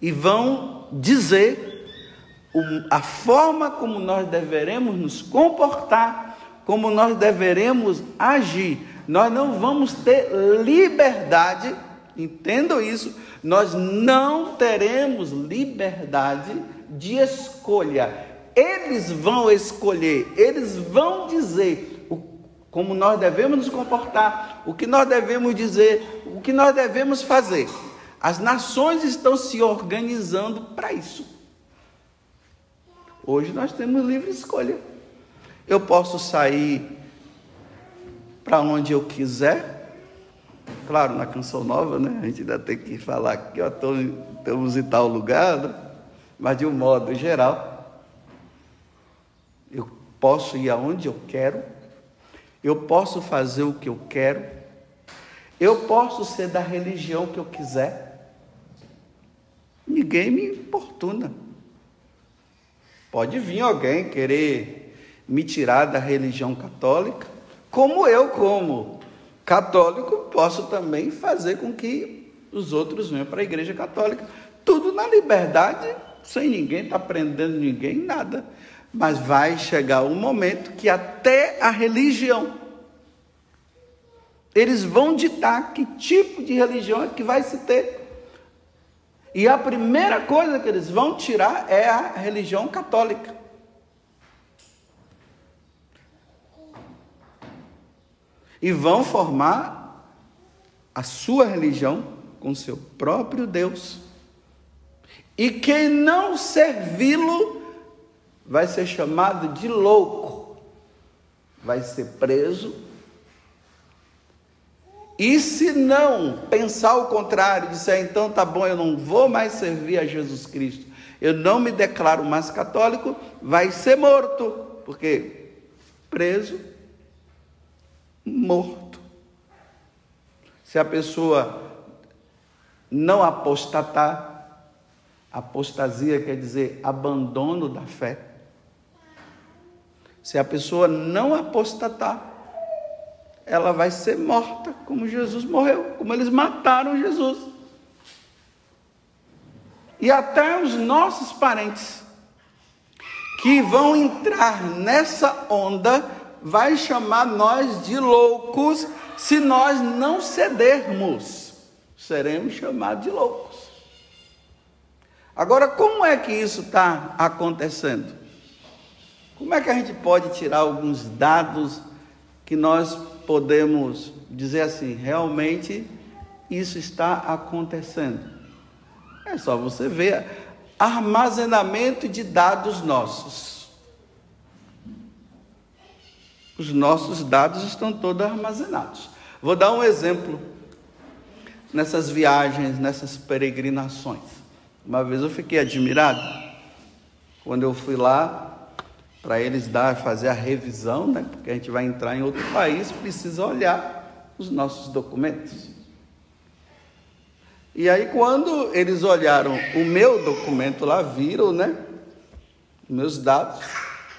E 0.00 0.12
vão 0.12 0.88
dizer 0.92 1.72
a 2.90 3.00
forma 3.00 3.70
como 3.70 3.98
nós 3.98 4.28
deveremos 4.28 4.96
nos 4.96 5.22
comportar, 5.22 6.38
como 6.64 6.90
nós 6.90 7.16
deveremos 7.16 8.02
agir. 8.18 8.86
Nós 9.06 9.32
não 9.32 9.58
vamos 9.58 9.92
ter 9.92 10.30
liberdade, 10.62 11.74
entendam 12.16 12.80
isso, 12.80 13.14
nós 13.42 13.74
não 13.74 14.54
teremos 14.54 15.30
liberdade 15.30 16.54
de 16.88 17.16
escolha. 17.16 18.30
Eles 18.54 19.10
vão 19.10 19.50
escolher, 19.50 20.32
eles 20.36 20.76
vão 20.76 21.26
dizer 21.26 22.06
o, 22.08 22.22
como 22.70 22.94
nós 22.94 23.18
devemos 23.18 23.58
nos 23.58 23.68
comportar, 23.68 24.62
o 24.66 24.74
que 24.74 24.86
nós 24.86 25.08
devemos 25.08 25.54
dizer, 25.54 26.22
o 26.26 26.40
que 26.40 26.52
nós 26.52 26.74
devemos 26.74 27.22
fazer. 27.22 27.68
As 28.20 28.38
nações 28.38 29.02
estão 29.02 29.36
se 29.36 29.60
organizando 29.60 30.60
para 30.76 30.92
isso. 30.92 31.26
Hoje 33.26 33.52
nós 33.52 33.72
temos 33.72 34.04
livre 34.04 34.30
escolha. 34.30 34.78
Eu 35.66 35.80
posso 35.80 36.18
sair 36.18 37.01
para 38.52 38.60
onde 38.60 38.92
eu 38.92 39.02
quiser. 39.04 39.94
Claro, 40.86 41.14
na 41.14 41.24
canção 41.24 41.64
nova, 41.64 41.98
né? 41.98 42.20
A 42.22 42.26
gente 42.26 42.42
ainda 42.42 42.58
tem 42.58 42.76
que 42.76 42.98
falar 42.98 43.34
que 43.34 43.62
ó, 43.62 43.68
estamos 43.68 44.76
em 44.76 44.82
tal 44.82 45.08
lugar, 45.08 45.56
né? 45.56 45.74
mas 46.38 46.58
de 46.58 46.66
um 46.66 46.70
modo 46.70 47.14
geral, 47.14 48.04
eu 49.70 49.88
posso 50.20 50.58
ir 50.58 50.68
aonde 50.68 51.08
eu 51.08 51.18
quero, 51.26 51.62
eu 52.62 52.76
posso 52.82 53.22
fazer 53.22 53.62
o 53.62 53.72
que 53.72 53.88
eu 53.88 53.98
quero, 54.10 54.44
eu 55.58 55.86
posso 55.86 56.22
ser 56.22 56.48
da 56.48 56.60
religião 56.60 57.26
que 57.26 57.38
eu 57.38 57.46
quiser. 57.46 58.34
Ninguém 59.86 60.30
me 60.30 60.46
importuna. 60.48 61.32
Pode 63.10 63.38
vir 63.38 63.62
alguém 63.62 64.10
querer 64.10 64.94
me 65.26 65.42
tirar 65.42 65.86
da 65.86 65.98
religião 65.98 66.54
católica, 66.54 67.31
como 67.72 68.06
eu, 68.06 68.28
como 68.28 69.00
católico, 69.46 70.28
posso 70.30 70.64
também 70.64 71.10
fazer 71.10 71.56
com 71.56 71.72
que 71.72 72.30
os 72.52 72.74
outros 72.74 73.08
venham 73.08 73.24
para 73.24 73.40
a 73.40 73.44
igreja 73.44 73.72
católica. 73.72 74.28
Tudo 74.62 74.92
na 74.92 75.08
liberdade, 75.08 75.88
sem 76.22 76.50
ninguém 76.50 76.84
estar 76.84 76.98
tá 76.98 77.04
prendendo 77.06 77.58
ninguém, 77.58 77.96
nada. 77.96 78.44
Mas 78.92 79.18
vai 79.18 79.56
chegar 79.56 80.02
um 80.02 80.14
momento 80.14 80.72
que 80.72 80.86
até 80.86 81.58
a 81.62 81.70
religião, 81.70 82.58
eles 84.54 84.84
vão 84.84 85.16
ditar 85.16 85.72
que 85.72 85.86
tipo 85.96 86.44
de 86.44 86.52
religião 86.52 87.02
é 87.02 87.08
que 87.08 87.22
vai 87.22 87.42
se 87.42 87.56
ter. 87.60 88.06
E 89.34 89.48
a 89.48 89.56
primeira 89.56 90.20
coisa 90.20 90.60
que 90.60 90.68
eles 90.68 90.90
vão 90.90 91.16
tirar 91.16 91.64
é 91.70 91.88
a 91.88 92.12
religião 92.16 92.68
católica. 92.68 93.41
E 98.62 98.72
vão 98.72 99.04
formar 99.04 100.06
a 100.94 101.02
sua 101.02 101.44
religião 101.44 102.04
com 102.40 102.54
seu 102.54 102.76
próprio 102.76 103.46
Deus. 103.46 103.98
E 105.36 105.50
quem 105.50 105.88
não 105.88 106.38
servi-lo 106.38 107.60
vai 108.46 108.66
ser 108.66 108.86
chamado 108.86 109.48
de 109.58 109.66
louco, 109.66 110.56
vai 111.62 111.82
ser 111.82 112.04
preso 112.20 112.74
e 115.18 115.38
se 115.38 115.70
não 115.70 116.46
pensar 116.50 116.96
o 116.96 117.06
contrário, 117.06 117.68
disser 117.68 118.00
então 118.00 118.28
tá 118.28 118.44
bom, 118.44 118.66
eu 118.66 118.76
não 118.76 118.96
vou 118.96 119.28
mais 119.28 119.52
servir 119.52 119.96
a 119.98 120.04
Jesus 120.04 120.46
Cristo, 120.46 120.84
eu 121.20 121.32
não 121.32 121.60
me 121.60 121.70
declaro 121.70 122.24
mais 122.24 122.50
católico, 122.50 123.14
vai 123.40 123.70
ser 123.70 123.96
morto, 123.96 124.50
porque 124.84 125.50
preso, 126.10 126.58
morto. 128.24 129.00
Se 130.64 130.78
a 130.78 130.84
pessoa 130.84 131.62
não 132.90 133.22
apostatar, 133.22 134.32
apostasia 135.30 136.22
quer 136.22 136.36
dizer 136.36 136.80
abandono 136.82 137.68
da 137.68 137.82
fé. 137.82 138.18
Se 140.22 140.38
a 140.38 140.44
pessoa 140.44 140.86
não 140.86 141.34
apostatar, 141.34 142.32
ela 143.44 143.72
vai 143.72 143.90
ser 143.90 144.16
morta, 144.16 144.72
como 144.86 145.08
Jesus 145.08 145.44
morreu, 145.44 145.94
como 145.98 146.14
eles 146.14 146.28
mataram 146.28 146.98
Jesus. 146.98 147.38
E 150.00 150.10
até 150.10 150.62
os 150.62 150.74
nossos 150.74 151.32
parentes 151.32 152.02
que 153.42 153.60
vão 153.62 153.96
entrar 153.96 154.62
nessa 154.62 155.46
onda 155.50 156.04
vai 156.42 156.76
chamar 156.76 157.26
nós 157.26 157.86
de 157.86 157.98
loucos 157.98 158.86
se 159.16 159.38
nós 159.38 159.80
não 159.80 160.20
cedermos. 160.20 161.52
Seremos 161.96 162.54
chamados 162.54 163.04
de 163.04 163.10
loucos. 163.10 163.70
Agora, 165.34 165.68
como 165.68 166.04
é 166.04 166.16
que 166.16 166.32
isso 166.32 166.62
está 166.62 167.14
acontecendo? 167.16 168.14
Como 169.38 169.54
é 169.54 169.60
que 169.60 169.70
a 169.70 169.74
gente 169.74 169.94
pode 169.94 170.34
tirar 170.34 170.58
alguns 170.58 171.04
dados 171.04 171.80
que 172.44 172.54
nós 172.54 172.94
podemos 173.26 174.12
dizer 174.30 174.62
assim, 174.62 174.94
realmente 174.94 175.86
isso 176.50 176.78
está 176.78 177.14
acontecendo. 177.14 178.20
É 179.24 179.38
só 179.38 179.56
você 179.56 179.88
ver 179.88 180.26
armazenamento 180.78 182.08
de 182.08 182.22
dados 182.22 182.82
nossos. 182.82 183.61
Os 186.58 186.72
nossos 186.72 187.24
dados 187.24 187.64
estão 187.64 187.92
todos 187.92 188.26
armazenados. 188.26 189.10
Vou 189.40 189.56
dar 189.56 189.72
um 189.72 189.82
exemplo 189.82 190.40
nessas 191.72 192.10
viagens, 192.10 192.78
nessas 192.78 193.16
peregrinações. 193.16 194.20
Uma 194.84 195.02
vez 195.02 195.22
eu 195.22 195.30
fiquei 195.30 195.58
admirado 195.58 196.20
quando 197.44 197.62
eu 197.62 197.72
fui 197.72 197.96
lá 197.96 198.68
para 199.22 199.40
eles 199.40 199.68
dar, 199.68 199.96
fazer 199.96 200.28
a 200.28 200.32
revisão, 200.32 201.06
né? 201.06 201.24
porque 201.30 201.50
a 201.50 201.54
gente 201.54 201.70
vai 201.70 201.84
entrar 201.84 202.16
em 202.16 202.22
outro 202.22 202.42
país, 202.52 202.90
precisa 202.90 203.46
olhar 203.46 204.32
os 204.36 204.50
nossos 204.50 204.92
documentos. 204.92 205.70
E 207.74 207.88
aí, 207.88 208.06
quando 208.06 208.74
eles 208.74 209.02
olharam 209.02 209.58
o 209.74 209.84
meu 209.84 210.22
documento 210.24 210.84
lá, 210.84 211.00
viram, 211.00 211.52
né? 211.52 211.74
Meus 212.86 213.16
dados, 213.16 213.64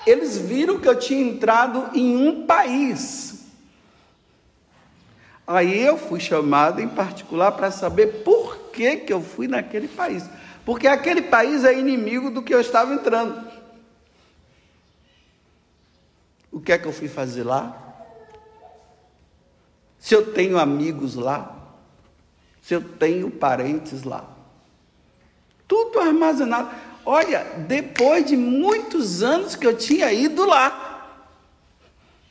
eles 0.06 0.38
viram 0.38 0.80
que 0.80 0.88
eu 0.88 0.98
tinha 0.98 1.22
entrado 1.22 1.90
em 1.98 2.16
um 2.16 2.46
país. 2.46 3.46
Aí 5.46 5.82
eu 5.82 5.98
fui 5.98 6.20
chamado 6.20 6.82
em 6.82 6.88
particular 6.88 7.52
para 7.52 7.70
saber 7.70 8.24
por 8.24 8.72
que, 8.72 8.98
que 8.98 9.14
eu 9.14 9.22
fui 9.22 9.48
naquele 9.48 9.88
país. 9.88 10.30
Porque 10.66 10.88
aquele 10.88 11.22
país 11.22 11.64
é 11.66 11.78
inimigo 11.78 12.30
do 12.30 12.42
que 12.42 12.54
eu 12.54 12.62
estava 12.62 12.94
entrando. 12.94 13.46
O 16.52 16.62
que 16.62 16.72
é 16.72 16.78
que 16.78 16.88
eu 16.88 16.94
fui 16.94 17.08
fazer 17.08 17.44
lá? 17.44 17.80
Se 20.00 20.14
eu 20.14 20.34
tenho 20.34 20.58
amigos 20.58 21.16
lá, 21.16 21.56
se 22.62 22.74
eu 22.74 22.82
tenho 22.82 23.32
parentes 23.32 24.04
lá, 24.04 24.26
tudo 25.68 26.00
armazenado. 26.00 26.70
Olha, 27.06 27.44
depois 27.68 28.26
de 28.26 28.38
muitos 28.38 29.22
anos 29.22 29.56
que 29.56 29.68
eu 29.68 29.78
tinha 29.78 30.12
ido 30.12 30.46
lá, 30.46 31.20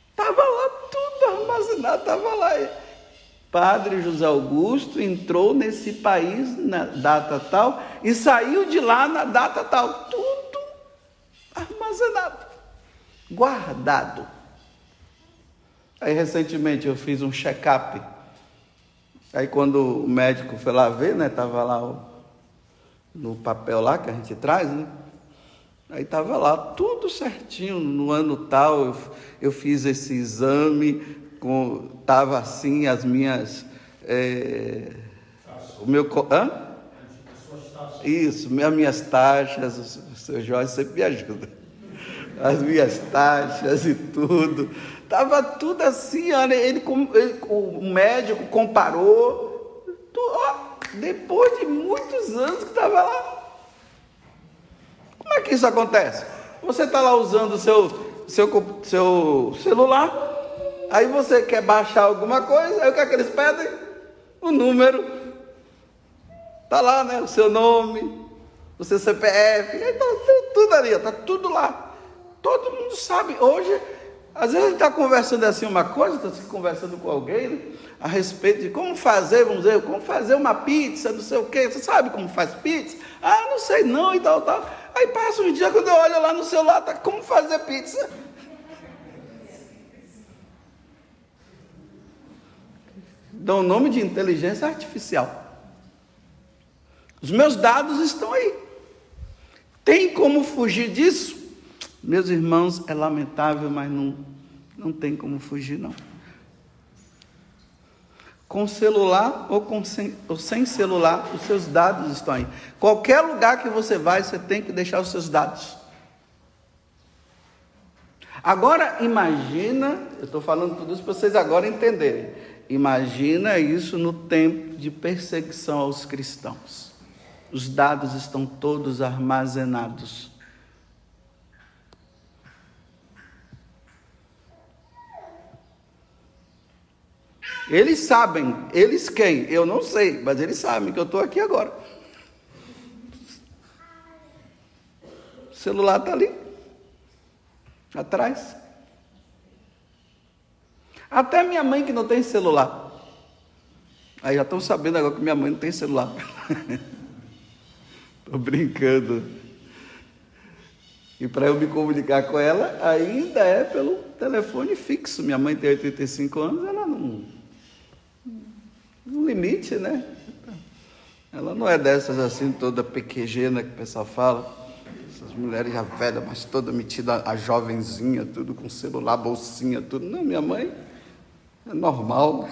estava 0.09 0.41
lá 0.41 0.69
tudo 0.91 1.41
armazenado, 1.41 1.99
estava 1.99 2.35
lá. 2.35 2.51
Padre 3.51 4.01
José 4.01 4.25
Augusto 4.25 4.99
entrou 4.99 5.53
nesse 5.53 5.93
país 5.93 6.57
na 6.57 6.85
data 6.85 7.39
tal 7.39 7.83
e 8.03 8.15
saiu 8.15 8.65
de 8.65 8.79
lá 8.79 9.07
na 9.07 9.25
data 9.25 9.63
tal. 9.63 10.05
Tudo 10.05 10.59
armazenado, 11.53 12.45
guardado. 13.29 14.27
Aí 16.01 16.13
recentemente 16.13 16.87
eu 16.87 16.95
fiz 16.95 17.21
um 17.21 17.31
check-up. 17.31 18.01
Aí 19.31 19.47
quando 19.47 20.03
o 20.03 20.09
médico 20.09 20.57
foi 20.57 20.73
lá 20.73 20.89
ver, 20.89 21.15
né, 21.15 21.29
tava 21.29 21.63
lá 21.63 21.83
o, 21.83 22.12
no 23.13 23.35
papel 23.35 23.81
lá 23.81 23.97
que 23.97 24.09
a 24.09 24.13
gente 24.13 24.35
traz, 24.35 24.69
né? 24.69 24.87
Aí 25.89 26.03
tava 26.03 26.37
lá 26.37 26.57
tudo 26.57 27.09
certinho 27.09 27.79
no 27.79 28.11
ano 28.11 28.35
tal. 28.35 28.85
Eu, 28.85 28.95
eu 29.41 29.51
fiz 29.51 29.85
esse 29.85 30.13
exame, 30.13 31.01
com, 31.39 31.89
tava 32.05 32.39
assim 32.39 32.87
as 32.87 33.05
minhas 33.05 33.65
é, 34.05 34.91
o 35.79 35.89
meu 35.89 36.09
hã? 36.31 36.51
Isso, 38.03 38.49
as 38.61 38.73
minhas 38.73 39.01
taxas, 39.01 39.97
o 39.97 40.15
seu 40.15 40.41
Jorge 40.41 40.71
sempre 40.71 40.93
me 40.93 41.03
ajuda. 41.03 41.49
As 42.41 42.61
minhas 42.61 42.97
taxas 43.11 43.85
e 43.85 43.93
tudo. 43.93 44.69
Estava 45.03 45.43
tudo 45.43 45.81
assim, 45.83 46.33
olha, 46.33 46.55
ele, 46.55 46.81
ele, 47.13 47.35
o 47.47 47.81
médico 47.81 48.45
comparou, 48.47 49.85
ó, 50.17 50.72
depois 50.95 51.59
de 51.59 51.65
muitos 51.65 52.29
anos 52.35 52.59
que 52.59 52.69
estava 52.69 53.01
lá. 53.01 53.43
Como 55.17 55.33
é 55.33 55.41
que 55.41 55.55
isso 55.55 55.65
acontece? 55.65 56.25
Você 56.61 56.83
está 56.83 57.01
lá 57.01 57.15
usando 57.15 57.53
o 57.53 57.57
seu, 57.57 58.25
seu, 58.27 58.81
seu 58.83 59.55
celular, 59.61 60.11
aí 60.89 61.07
você 61.07 61.41
quer 61.41 61.61
baixar 61.61 62.03
alguma 62.03 62.41
coisa, 62.41 62.83
aí 62.83 62.89
o 62.89 62.93
que 62.93 62.99
é 62.99 63.05
que 63.05 63.13
eles 63.13 63.29
pedem? 63.29 63.69
O 64.41 64.51
número. 64.51 65.03
Está 66.63 66.81
lá, 66.81 67.03
né? 67.03 67.21
O 67.21 67.27
seu 67.27 67.49
nome, 67.49 68.27
o 68.79 68.83
seu 68.83 68.97
CPF, 68.97 69.77
está 69.77 70.05
tudo, 70.53 70.73
ali, 70.73 70.89
está 70.89 71.11
tudo 71.11 71.49
lá. 71.49 71.93
Todo 72.41 72.71
mundo 72.71 72.95
sabe. 72.95 73.37
Hoje 73.39 73.81
às 74.35 74.51
vezes 74.51 74.69
gente 74.69 74.73
está 74.73 74.89
conversando 74.89 75.43
assim 75.43 75.65
uma 75.65 75.83
coisa, 75.83 76.15
está 76.15 76.31
se 76.31 76.41
conversando 76.47 76.97
com 76.97 77.09
alguém 77.09 77.49
né, 77.49 77.59
a 77.99 78.07
respeito 78.07 78.61
de 78.63 78.69
como 78.69 78.95
fazer, 78.95 79.45
vamos 79.45 79.63
dizer, 79.63 79.81
como 79.83 80.01
fazer 80.01 80.33
uma 80.33 80.55
pizza, 80.55 81.11
não 81.11 81.21
sei 81.21 81.37
o 81.37 81.45
quê. 81.45 81.69
Você 81.69 81.79
sabe 81.79 82.09
como 82.09 82.27
faz 82.27 82.53
pizza? 82.55 82.97
Ah, 83.21 83.47
não 83.49 83.59
sei 83.59 83.83
não 83.83 84.13
e 84.15 84.19
tal, 84.19 84.41
tal. 84.41 84.67
Aí 84.95 85.07
passa 85.07 85.43
um 85.43 85.53
dia 85.53 85.69
quando 85.69 85.87
eu 85.87 85.93
olho 85.93 86.21
lá 86.21 86.33
no 86.33 86.43
celular, 86.43 86.81
tá 86.81 86.95
como 86.95 87.21
fazer 87.21 87.59
pizza. 87.59 88.09
Dá 93.31 93.55
o 93.55 93.63
nome 93.63 93.89
de 93.89 94.01
inteligência 94.01 94.67
artificial. 94.67 95.43
Os 97.21 97.29
meus 97.29 97.55
dados 97.55 97.99
estão 97.99 98.33
aí. 98.33 98.53
Tem 99.85 100.13
como 100.13 100.43
fugir 100.43 100.91
disso? 100.91 101.42
Meus 102.03 102.27
irmãos, 102.27 102.83
é 102.87 102.93
lamentável, 102.93 103.69
mas 103.69 103.89
não, 103.89 104.13
não 104.77 104.91
tem 104.91 105.15
como 105.15 105.39
fugir, 105.39 105.79
não. 105.79 105.95
Com 108.45 108.67
celular 108.67 109.47
ou, 109.49 109.61
com 109.61 109.85
sem, 109.85 110.13
ou 110.27 110.35
sem 110.35 110.65
celular, 110.65 111.31
os 111.33 111.41
seus 111.43 111.65
dados 111.65 112.11
estão 112.11 112.33
aí. 112.33 112.45
Qualquer 112.77 113.21
lugar 113.21 113.63
que 113.63 113.69
você 113.69 113.97
vai, 113.97 114.21
você 114.21 114.37
tem 114.37 114.61
que 114.61 114.73
deixar 114.73 114.99
os 114.99 115.07
seus 115.07 115.29
dados. 115.29 115.77
Agora 118.43 118.97
imagina, 118.99 119.97
eu 120.19 120.25
estou 120.25 120.41
falando 120.41 120.75
tudo 120.75 120.91
isso 120.91 121.03
para 121.03 121.13
vocês 121.13 121.33
agora 121.37 121.65
entenderem. 121.65 122.31
Imagina 122.67 123.57
isso 123.57 123.97
no 123.97 124.11
tempo 124.11 124.75
de 124.75 124.91
perseguição 124.91 125.79
aos 125.79 126.03
cristãos. 126.03 126.91
Os 127.49 127.69
dados 127.69 128.13
estão 128.13 128.45
todos 128.45 129.01
armazenados. 129.01 130.32
Eles 137.69 137.99
sabem, 137.99 138.55
eles 138.73 139.09
quem? 139.09 139.49
Eu 139.49 139.65
não 139.65 139.81
sei, 139.81 140.21
mas 140.21 140.39
eles 140.39 140.57
sabem 140.57 140.91
que 140.91 140.99
eu 140.99 141.03
estou 141.03 141.21
aqui 141.21 141.39
agora. 141.39 141.73
O 145.49 145.55
celular 145.55 145.99
está 145.99 146.11
ali, 146.11 146.29
atrás. 147.95 148.55
Até 151.09 151.43
minha 151.43 151.63
mãe 151.63 151.85
que 151.85 151.93
não 151.93 152.07
tem 152.07 152.21
celular. 152.21 152.91
Aí 154.21 154.35
já 154.35 154.41
estão 154.41 154.59
sabendo 154.59 154.97
agora 154.97 155.15
que 155.15 155.21
minha 155.21 155.35
mãe 155.35 155.51
não 155.51 155.59
tem 155.59 155.71
celular. 155.71 156.13
Estou 158.19 158.39
brincando. 158.39 159.21
E 161.19 161.27
para 161.27 161.47
eu 161.47 161.55
me 161.55 161.67
comunicar 161.67 162.23
com 162.23 162.39
ela, 162.39 162.79
ainda 162.81 163.41
é 163.41 163.63
pelo 163.63 163.97
telefone 164.17 164.75
fixo. 164.75 165.21
Minha 165.21 165.37
mãe 165.37 165.55
tem 165.55 165.71
85 165.71 166.39
anos, 166.39 166.67
ela 166.67 166.87
não 166.87 167.42
no 169.05 169.27
limite, 169.27 169.75
né? 169.75 170.03
Ela 171.31 171.55
não 171.55 171.67
é 171.67 171.77
dessas 171.77 172.19
assim, 172.19 172.51
toda 172.51 172.83
pequejena 172.83 173.63
que 173.63 173.69
o 173.69 173.73
pessoal 173.73 174.05
fala. 174.05 174.63
Essas 175.09 175.33
mulheres 175.33 175.73
já 175.73 175.81
velhas, 175.81 176.23
mas 176.25 176.45
toda 176.45 176.71
metida 176.71 177.23
a 177.25 177.35
jovenzinha, 177.35 178.25
tudo 178.25 178.53
com 178.53 178.69
celular, 178.69 179.17
bolsinha, 179.17 179.81
tudo. 179.81 180.05
Não, 180.05 180.23
minha 180.23 180.41
mãe 180.41 180.71
é 181.69 181.73
normal. 181.73 182.47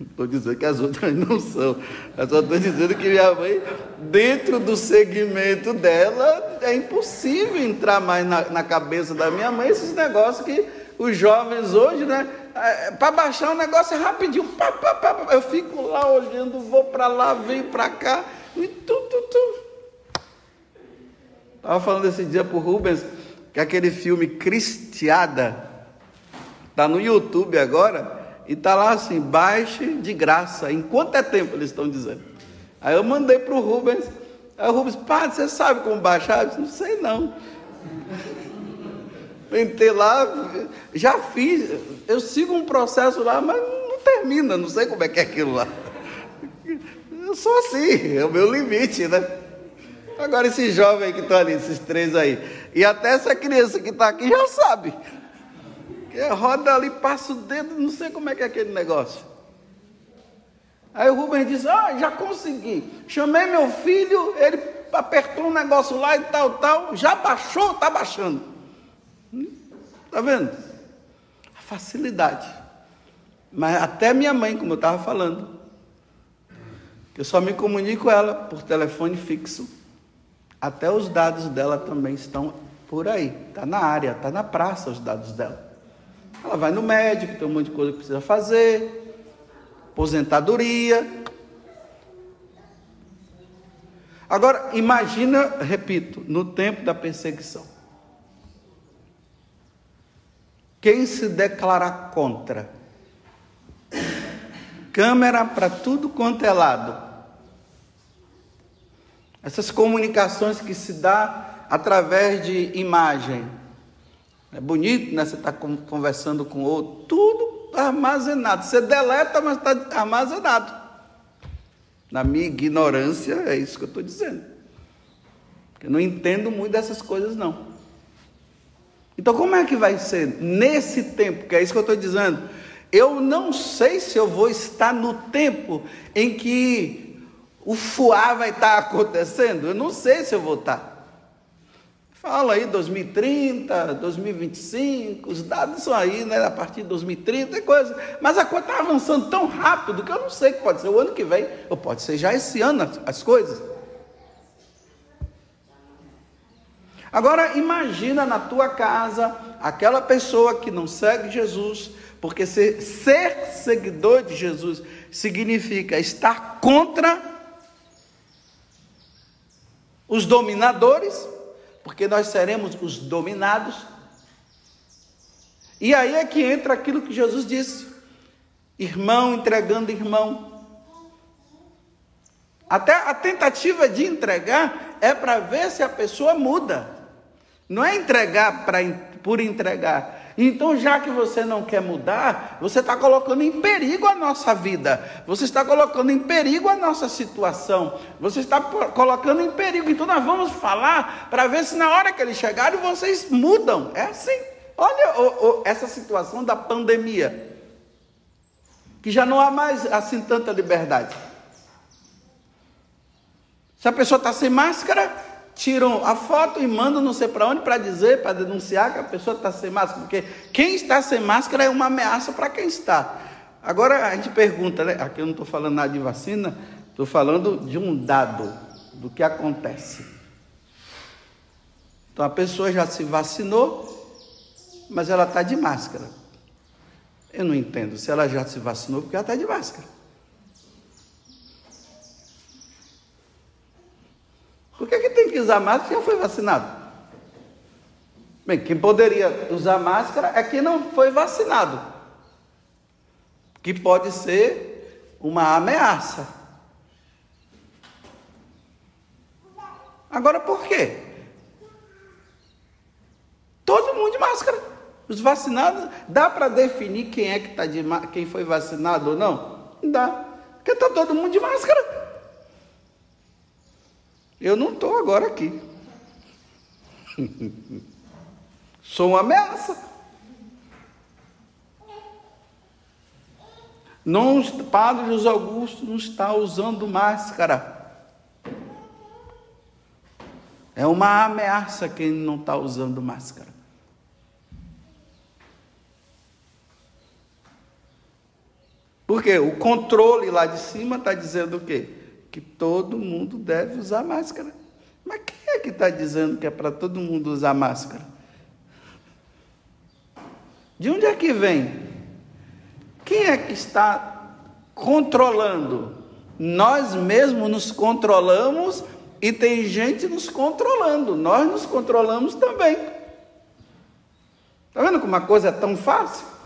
Estou 0.00 0.28
dizendo 0.28 0.56
que 0.56 0.64
as 0.64 0.78
outras 0.78 1.12
não 1.12 1.40
são. 1.40 1.76
Eu 2.16 2.28
só 2.28 2.40
estou 2.40 2.58
dizendo 2.58 2.94
que 2.94 3.08
minha 3.08 3.34
mãe, 3.34 3.60
dentro 3.98 4.60
do 4.60 4.76
segmento 4.76 5.72
dela, 5.72 6.58
é 6.62 6.72
impossível 6.74 7.56
entrar 7.56 8.00
mais 8.00 8.24
na, 8.24 8.48
na 8.48 8.62
cabeça 8.62 9.12
da 9.12 9.28
minha 9.28 9.50
mãe 9.50 9.68
esses 9.68 9.92
negócios 9.94 10.46
que 10.46 10.64
os 10.98 11.16
jovens 11.16 11.74
hoje, 11.74 12.04
né? 12.04 12.28
É, 12.54 12.90
para 12.92 13.10
baixar 13.10 13.50
o 13.52 13.54
negócio 13.54 13.96
é 13.96 13.98
rapidinho. 13.98 14.44
Pá, 14.44 14.72
pá, 14.72 14.94
pá, 14.94 15.26
eu 15.32 15.42
fico 15.42 15.82
lá 15.82 16.10
olhando, 16.10 16.60
vou 16.60 16.84
para 16.84 17.06
lá, 17.06 17.34
venho 17.34 17.64
para 17.64 17.88
cá. 17.90 18.24
E 18.56 18.66
tu, 18.66 18.94
tu, 18.94 19.22
tu. 19.22 19.58
Estava 21.56 21.80
falando 21.80 22.06
esse 22.06 22.24
dia 22.24 22.42
para 22.44 22.56
o 22.56 22.60
Rubens 22.60 23.04
que 23.52 23.60
aquele 23.60 23.90
filme 23.90 24.26
Cristiada 24.26 25.68
está 26.70 26.86
no 26.86 27.00
YouTube 27.00 27.58
agora 27.58 28.18
e 28.46 28.52
está 28.52 28.74
lá 28.74 28.90
assim, 28.92 29.20
baixe 29.20 29.94
de 29.94 30.14
graça. 30.14 30.72
Em 30.72 30.80
quanto 30.80 31.16
é 31.16 31.22
tempo 31.22 31.56
eles 31.56 31.70
estão 31.70 31.88
dizendo? 31.88 32.22
Aí 32.80 32.94
eu 32.94 33.02
mandei 33.02 33.38
para 33.38 33.54
o 33.54 33.60
Rubens. 33.60 34.04
Aí 34.56 34.68
o 34.68 34.72
Rubens, 34.72 34.96
padre, 34.96 35.34
você 35.34 35.48
sabe 35.48 35.80
como 35.80 36.00
baixar? 36.00 36.44
Eu 36.44 36.48
disse, 36.48 36.60
não 36.60 36.68
sei 36.68 37.00
não. 37.00 37.34
Entrei 39.50 39.90
lá, 39.90 40.26
já 40.92 41.18
fiz, 41.18 41.70
eu 42.06 42.20
sigo 42.20 42.52
um 42.52 42.66
processo 42.66 43.22
lá, 43.22 43.40
mas 43.40 43.56
não 43.56 43.98
termina, 43.98 44.56
não 44.56 44.68
sei 44.68 44.86
como 44.86 45.02
é 45.02 45.08
que 45.08 45.18
é 45.18 45.22
aquilo 45.22 45.54
lá. 45.54 45.66
Eu 47.10 47.34
sou 47.34 47.58
assim, 47.58 48.16
é 48.16 48.24
o 48.24 48.30
meu 48.30 48.52
limite, 48.52 49.08
né? 49.08 49.26
Agora 50.18 50.48
esse 50.48 50.70
jovem 50.72 51.12
que 51.12 51.20
está 51.20 51.38
ali, 51.38 51.52
esses 51.52 51.78
três 51.78 52.14
aí, 52.14 52.38
e 52.74 52.84
até 52.84 53.10
essa 53.10 53.34
criança 53.34 53.80
que 53.80 53.90
está 53.90 54.08
aqui 54.08 54.28
já 54.28 54.46
sabe. 54.48 54.92
Que 56.10 56.20
roda 56.28 56.74
ali, 56.74 56.90
passa 56.90 57.32
o 57.32 57.36
dedo, 57.36 57.74
não 57.78 57.90
sei 57.90 58.10
como 58.10 58.28
é 58.28 58.34
que 58.34 58.42
é 58.42 58.46
aquele 58.46 58.72
negócio. 58.72 59.20
Aí 60.92 61.08
o 61.08 61.14
Rubens 61.14 61.46
disse, 61.46 61.68
ah, 61.68 61.96
já 61.98 62.10
consegui. 62.10 62.82
Chamei 63.06 63.46
meu 63.46 63.70
filho, 63.70 64.34
ele 64.38 64.60
apertou 64.92 65.46
um 65.46 65.52
negócio 65.52 65.96
lá 65.96 66.16
e 66.16 66.24
tal, 66.24 66.58
tal, 66.58 66.96
já 66.96 67.14
baixou, 67.14 67.72
está 67.72 67.88
baixando. 67.88 68.57
Está 70.08 70.22
vendo? 70.22 70.50
A 71.54 71.60
facilidade. 71.60 72.48
Mas 73.52 73.80
até 73.82 74.14
minha 74.14 74.32
mãe, 74.32 74.56
como 74.56 74.72
eu 74.72 74.76
estava 74.76 75.02
falando, 75.02 75.58
eu 77.16 77.24
só 77.24 77.40
me 77.40 77.52
comunico 77.52 78.04
com 78.04 78.10
ela 78.10 78.34
por 78.34 78.62
telefone 78.62 79.16
fixo. 79.16 79.68
Até 80.60 80.90
os 80.90 81.08
dados 81.08 81.44
dela 81.46 81.78
também 81.78 82.14
estão 82.14 82.54
por 82.88 83.06
aí. 83.06 83.36
Está 83.48 83.66
na 83.66 83.78
área, 83.78 84.12
está 84.12 84.30
na 84.30 84.42
praça 84.42 84.90
os 84.90 84.98
dados 84.98 85.32
dela. 85.32 85.68
Ela 86.42 86.56
vai 86.56 86.70
no 86.70 86.82
médico, 86.82 87.36
tem 87.38 87.46
um 87.46 87.52
monte 87.52 87.66
de 87.66 87.72
coisa 87.72 87.92
que 87.92 87.98
precisa 87.98 88.20
fazer. 88.20 89.14
aposentadoria. 89.92 91.24
Agora, 94.28 94.70
imagina, 94.74 95.56
repito, 95.60 96.22
no 96.26 96.44
tempo 96.44 96.82
da 96.82 96.94
perseguição. 96.94 97.77
Quem 100.80 101.06
se 101.06 101.28
declarar 101.28 102.10
contra? 102.12 102.70
Câmera 104.92 105.44
para 105.44 105.68
tudo 105.68 106.08
quanto 106.08 106.44
é 106.44 106.52
lado. 106.52 107.08
Essas 109.42 109.70
comunicações 109.70 110.60
que 110.60 110.74
se 110.74 110.94
dá 110.94 111.66
através 111.70 112.44
de 112.44 112.72
imagem. 112.78 113.46
É 114.52 114.60
bonito, 114.60 115.14
né? 115.14 115.24
Você 115.24 115.36
está 115.36 115.52
conversando 115.52 116.44
com 116.44 116.62
outro, 116.62 117.04
tudo 117.06 117.76
armazenado. 117.76 118.64
Você 118.64 118.80
deleta, 118.80 119.40
mas 119.40 119.58
está 119.58 120.00
armazenado. 120.00 120.72
Na 122.10 122.24
minha 122.24 122.46
ignorância, 122.46 123.34
é 123.46 123.56
isso 123.56 123.78
que 123.78 123.84
eu 123.84 123.88
estou 123.88 124.02
dizendo. 124.02 124.42
Eu 125.80 125.90
não 125.90 126.00
entendo 126.00 126.50
muito 126.50 126.72
dessas 126.72 127.02
coisas, 127.02 127.36
não. 127.36 127.67
Então, 129.18 129.34
como 129.34 129.56
é 129.56 129.64
que 129.64 129.74
vai 129.74 129.98
ser 129.98 130.38
nesse 130.40 131.02
tempo? 131.02 131.48
Que 131.48 131.56
é 131.56 131.62
isso 131.62 131.72
que 131.72 131.78
eu 131.78 131.82
estou 131.82 131.96
dizendo. 131.96 132.48
Eu 132.92 133.20
não 133.20 133.52
sei 133.52 133.98
se 133.98 134.16
eu 134.16 134.28
vou 134.28 134.48
estar 134.48 134.94
no 134.94 135.12
tempo 135.12 135.82
em 136.14 136.34
que 136.34 137.20
o 137.64 137.74
fuá 137.74 138.32
vai 138.34 138.50
estar 138.50 138.78
acontecendo. 138.78 139.66
Eu 139.66 139.74
não 139.74 139.90
sei 139.90 140.24
se 140.24 140.34
eu 140.34 140.40
vou 140.40 140.54
estar. 140.54 140.96
Fala 142.12 142.54
aí 142.54 142.66
2030, 142.66 143.94
2025, 143.94 145.30
os 145.30 145.42
dados 145.42 145.82
são 145.82 145.94
aí, 145.94 146.24
né? 146.24 146.44
A 146.44 146.50
partir 146.50 146.82
de 146.82 146.88
2030 146.88 147.58
e 147.58 147.60
coisa. 147.62 147.96
Mas 148.20 148.38
a 148.38 148.44
coisa 148.44 148.66
está 148.66 148.80
avançando 148.80 149.28
tão 149.28 149.46
rápido 149.46 150.02
que 150.04 150.12
eu 150.12 150.20
não 150.20 150.30
sei 150.30 150.52
que 150.52 150.62
pode 150.62 150.80
ser 150.80 150.88
o 150.88 150.98
ano 150.98 151.12
que 151.12 151.24
vem, 151.24 151.46
ou 151.68 151.76
pode 151.76 152.02
ser 152.02 152.16
já 152.16 152.32
esse 152.32 152.60
ano 152.60 152.84
as, 152.84 153.00
as 153.04 153.22
coisas. 153.22 153.60
Agora 157.10 157.56
imagina 157.56 158.26
na 158.26 158.38
tua 158.38 158.68
casa 158.68 159.36
aquela 159.60 160.00
pessoa 160.00 160.60
que 160.60 160.70
não 160.70 160.86
segue 160.86 161.30
Jesus, 161.30 161.90
porque 162.20 162.46
ser, 162.46 162.82
ser 162.82 163.46
seguidor 163.52 164.22
de 164.22 164.36
Jesus 164.36 164.82
significa 165.10 165.98
estar 165.98 166.58
contra 166.60 167.20
os 170.06 170.26
dominadores 170.26 171.26
porque 171.88 172.06
nós 172.06 172.26
seremos 172.26 172.76
os 172.82 172.98
dominados. 172.98 173.74
E 175.80 175.94
aí 175.94 176.16
é 176.16 176.24
que 176.26 176.42
entra 176.42 176.74
aquilo 176.74 177.00
que 177.00 177.14
Jesus 177.14 177.46
disse: 177.46 177.88
irmão 178.78 179.36
entregando 179.36 179.90
irmão. 179.90 180.66
Até 182.68 182.92
a 182.92 183.14
tentativa 183.14 183.88
de 183.88 184.04
entregar 184.04 184.98
é 185.00 185.14
para 185.14 185.38
ver 185.38 185.70
se 185.70 185.82
a 185.82 185.88
pessoa 185.88 186.34
muda, 186.34 186.86
não 187.68 187.84
é 187.84 187.96
entregar 187.96 188.64
pra, 188.64 188.78
por 189.22 189.40
entregar. 189.40 190.18
Então, 190.40 190.76
já 190.76 191.00
que 191.00 191.10
você 191.10 191.44
não 191.44 191.64
quer 191.64 191.82
mudar, 191.82 192.58
você 192.60 192.78
está 192.78 192.96
colocando 192.96 193.42
em 193.42 193.60
perigo 193.60 194.06
a 194.06 194.14
nossa 194.14 194.54
vida, 194.54 195.04
você 195.26 195.44
está 195.44 195.64
colocando 195.64 196.10
em 196.10 196.20
perigo 196.20 196.68
a 196.68 196.76
nossa 196.76 197.08
situação, 197.08 197.98
você 198.20 198.38
está 198.38 198.60
colocando 198.60 199.40
em 199.42 199.50
perigo. 199.50 199.90
Então, 199.90 200.06
nós 200.06 200.24
vamos 200.24 200.52
falar 200.52 201.26
para 201.28 201.48
ver 201.48 201.64
se 201.64 201.74
na 201.74 201.90
hora 201.90 202.12
que 202.12 202.22
eles 202.22 202.36
chegarem 202.36 202.78
vocês 202.78 203.28
mudam. 203.28 203.90
É 203.94 204.02
assim. 204.02 204.40
Olha 204.76 205.14
oh, 205.18 205.34
oh, 205.40 205.62
essa 205.64 205.88
situação 205.88 206.44
da 206.44 206.54
pandemia, 206.54 207.52
que 209.02 209.10
já 209.10 209.26
não 209.26 209.40
há 209.40 209.50
mais 209.50 209.84
assim 209.92 210.20
tanta 210.20 210.52
liberdade. 210.52 211.16
Se 213.76 213.88
a 213.88 213.92
pessoa 213.92 214.18
está 214.18 214.32
sem 214.32 214.48
máscara, 214.48 215.12
tiram 215.58 216.06
a 216.06 216.14
foto 216.14 216.62
e 216.62 216.66
mandam 216.68 217.02
não 217.02 217.12
sei 217.12 217.26
para 217.26 217.48
onde 217.48 217.62
para 217.62 217.78
dizer, 217.78 218.22
para 218.22 218.32
denunciar 218.32 218.92
que 218.92 219.00
a 219.00 219.02
pessoa 219.02 219.36
está 219.36 219.50
sem 219.50 219.70
máscara, 219.70 220.02
porque 220.02 220.22
quem 220.52 220.76
está 220.76 221.02
sem 221.02 221.20
máscara 221.20 221.64
é 221.64 221.68
uma 221.68 221.86
ameaça 221.86 222.32
para 222.32 222.48
quem 222.48 222.68
está. 222.68 223.18
Agora 223.60 224.06
a 224.06 224.14
gente 224.14 224.30
pergunta, 224.30 224.84
né? 224.84 224.96
aqui 225.00 225.20
eu 225.20 225.26
não 225.26 225.32
estou 225.32 225.44
falando 225.44 225.74
nada 225.74 225.92
de 225.92 225.98
vacina, 225.98 226.56
estou 226.90 227.04
falando 227.04 227.66
de 227.66 227.76
um 227.76 228.04
dado 228.04 228.54
do 228.94 229.10
que 229.10 229.20
acontece. 229.20 230.06
Então 232.12 232.24
a 232.24 232.30
pessoa 232.30 232.70
já 232.70 232.86
se 232.86 233.02
vacinou, 233.02 234.16
mas 234.88 235.10
ela 235.10 235.24
está 235.24 235.42
de 235.42 235.56
máscara. 235.56 236.08
Eu 237.32 237.44
não 237.44 237.54
entendo 237.54 237.98
se 237.98 238.12
ela 238.12 238.28
já 238.28 238.46
se 238.46 238.60
vacinou 238.60 239.02
porque 239.02 239.16
ela 239.16 239.24
está 239.24 239.34
de 239.34 239.44
máscara. 239.44 239.97
Por 244.78 244.88
que, 244.88 244.96
que 245.00 245.10
tem 245.10 245.28
que 245.28 245.40
usar 245.40 245.58
máscara 245.58 245.88
se 245.88 245.94
já 245.94 246.02
foi 246.02 246.16
vacinado? 246.16 246.78
Bem, 248.46 248.60
quem 248.60 248.78
poderia 248.78 249.48
usar 249.50 249.76
máscara 249.78 250.32
é 250.34 250.42
quem 250.42 250.62
não 250.62 250.92
foi 250.92 251.10
vacinado, 251.10 251.80
que 253.60 253.74
pode 253.74 254.12
ser 254.12 255.16
uma 255.20 255.56
ameaça. 255.56 256.26
Agora, 260.08 260.40
por 260.40 260.62
quê? 260.62 261.02
Todo 263.64 263.94
mundo 263.94 264.12
de 264.12 264.18
máscara. 264.18 264.58
Os 265.08 265.20
vacinados, 265.20 265.90
dá 266.06 266.30
para 266.30 266.48
definir 266.48 267.10
quem 267.10 267.32
é 267.32 267.38
que 267.38 267.48
está 267.48 267.66
de 267.66 267.84
quem 268.12 268.26
foi 268.26 268.44
vacinado 268.44 269.10
ou? 269.10 269.16
Não 269.16 269.58
dá. 269.82 270.24
Porque 270.56 270.72
está 270.72 270.88
todo 270.88 271.14
mundo 271.14 271.32
de 271.32 271.40
máscara. 271.40 271.97
Eu 274.40 274.56
não 274.56 274.72
estou 274.72 274.98
agora 274.98 275.26
aqui. 275.26 275.60
Sou 278.82 279.10
uma 279.10 279.20
ameaça. 279.20 279.88
Não, 284.04 284.42
Padre 284.70 285.06
José 285.06 285.28
Augusto 285.28 285.84
não 285.84 285.96
está 285.96 286.32
usando 286.32 286.86
máscara. 286.86 287.76
É 290.74 290.86
uma 290.86 291.24
ameaça 291.24 291.88
quem 291.88 292.12
não 292.12 292.36
está 292.36 292.56
usando 292.56 293.02
máscara. 293.02 293.48
Porque 299.06 299.38
o 299.38 299.56
controle 299.58 300.30
lá 300.30 300.46
de 300.46 300.60
cima 300.60 300.96
está 300.96 301.12
dizendo 301.12 301.56
o 301.56 301.60
quê? 301.60 301.97
Que 302.30 302.40
todo 302.40 302.98
mundo 302.98 303.36
deve 303.36 303.78
usar 303.78 304.04
máscara. 304.04 304.52
Mas 305.04 305.20
quem 305.24 305.54
é 305.54 305.58
que 305.58 305.70
está 305.70 305.88
dizendo 305.88 306.36
que 306.36 306.46
é 306.46 306.50
para 306.50 306.70
todo 306.70 307.00
mundo 307.00 307.32
usar 307.32 307.54
máscara? 307.54 308.06
De 310.78 310.90
onde 310.90 311.06
é 311.06 311.14
que 311.14 311.32
vem? 311.32 311.88
Quem 313.04 313.24
é 313.24 313.36
que 313.36 313.52
está 313.52 314.34
controlando? 314.74 315.96
Nós 316.38 316.94
mesmos 316.94 317.50
nos 317.50 317.70
controlamos 317.72 318.84
e 319.20 319.32
tem 319.32 319.64
gente 319.64 320.06
nos 320.06 320.28
controlando. 320.28 321.16
Nós 321.16 321.46
nos 321.48 321.66
controlamos 321.66 322.34
também. 322.34 322.76
Está 324.68 324.82
vendo 324.82 325.00
como 325.00 325.12
uma 325.12 325.22
coisa 325.22 325.48
é 325.48 325.52
tão 325.52 325.76
fácil? 325.76 326.37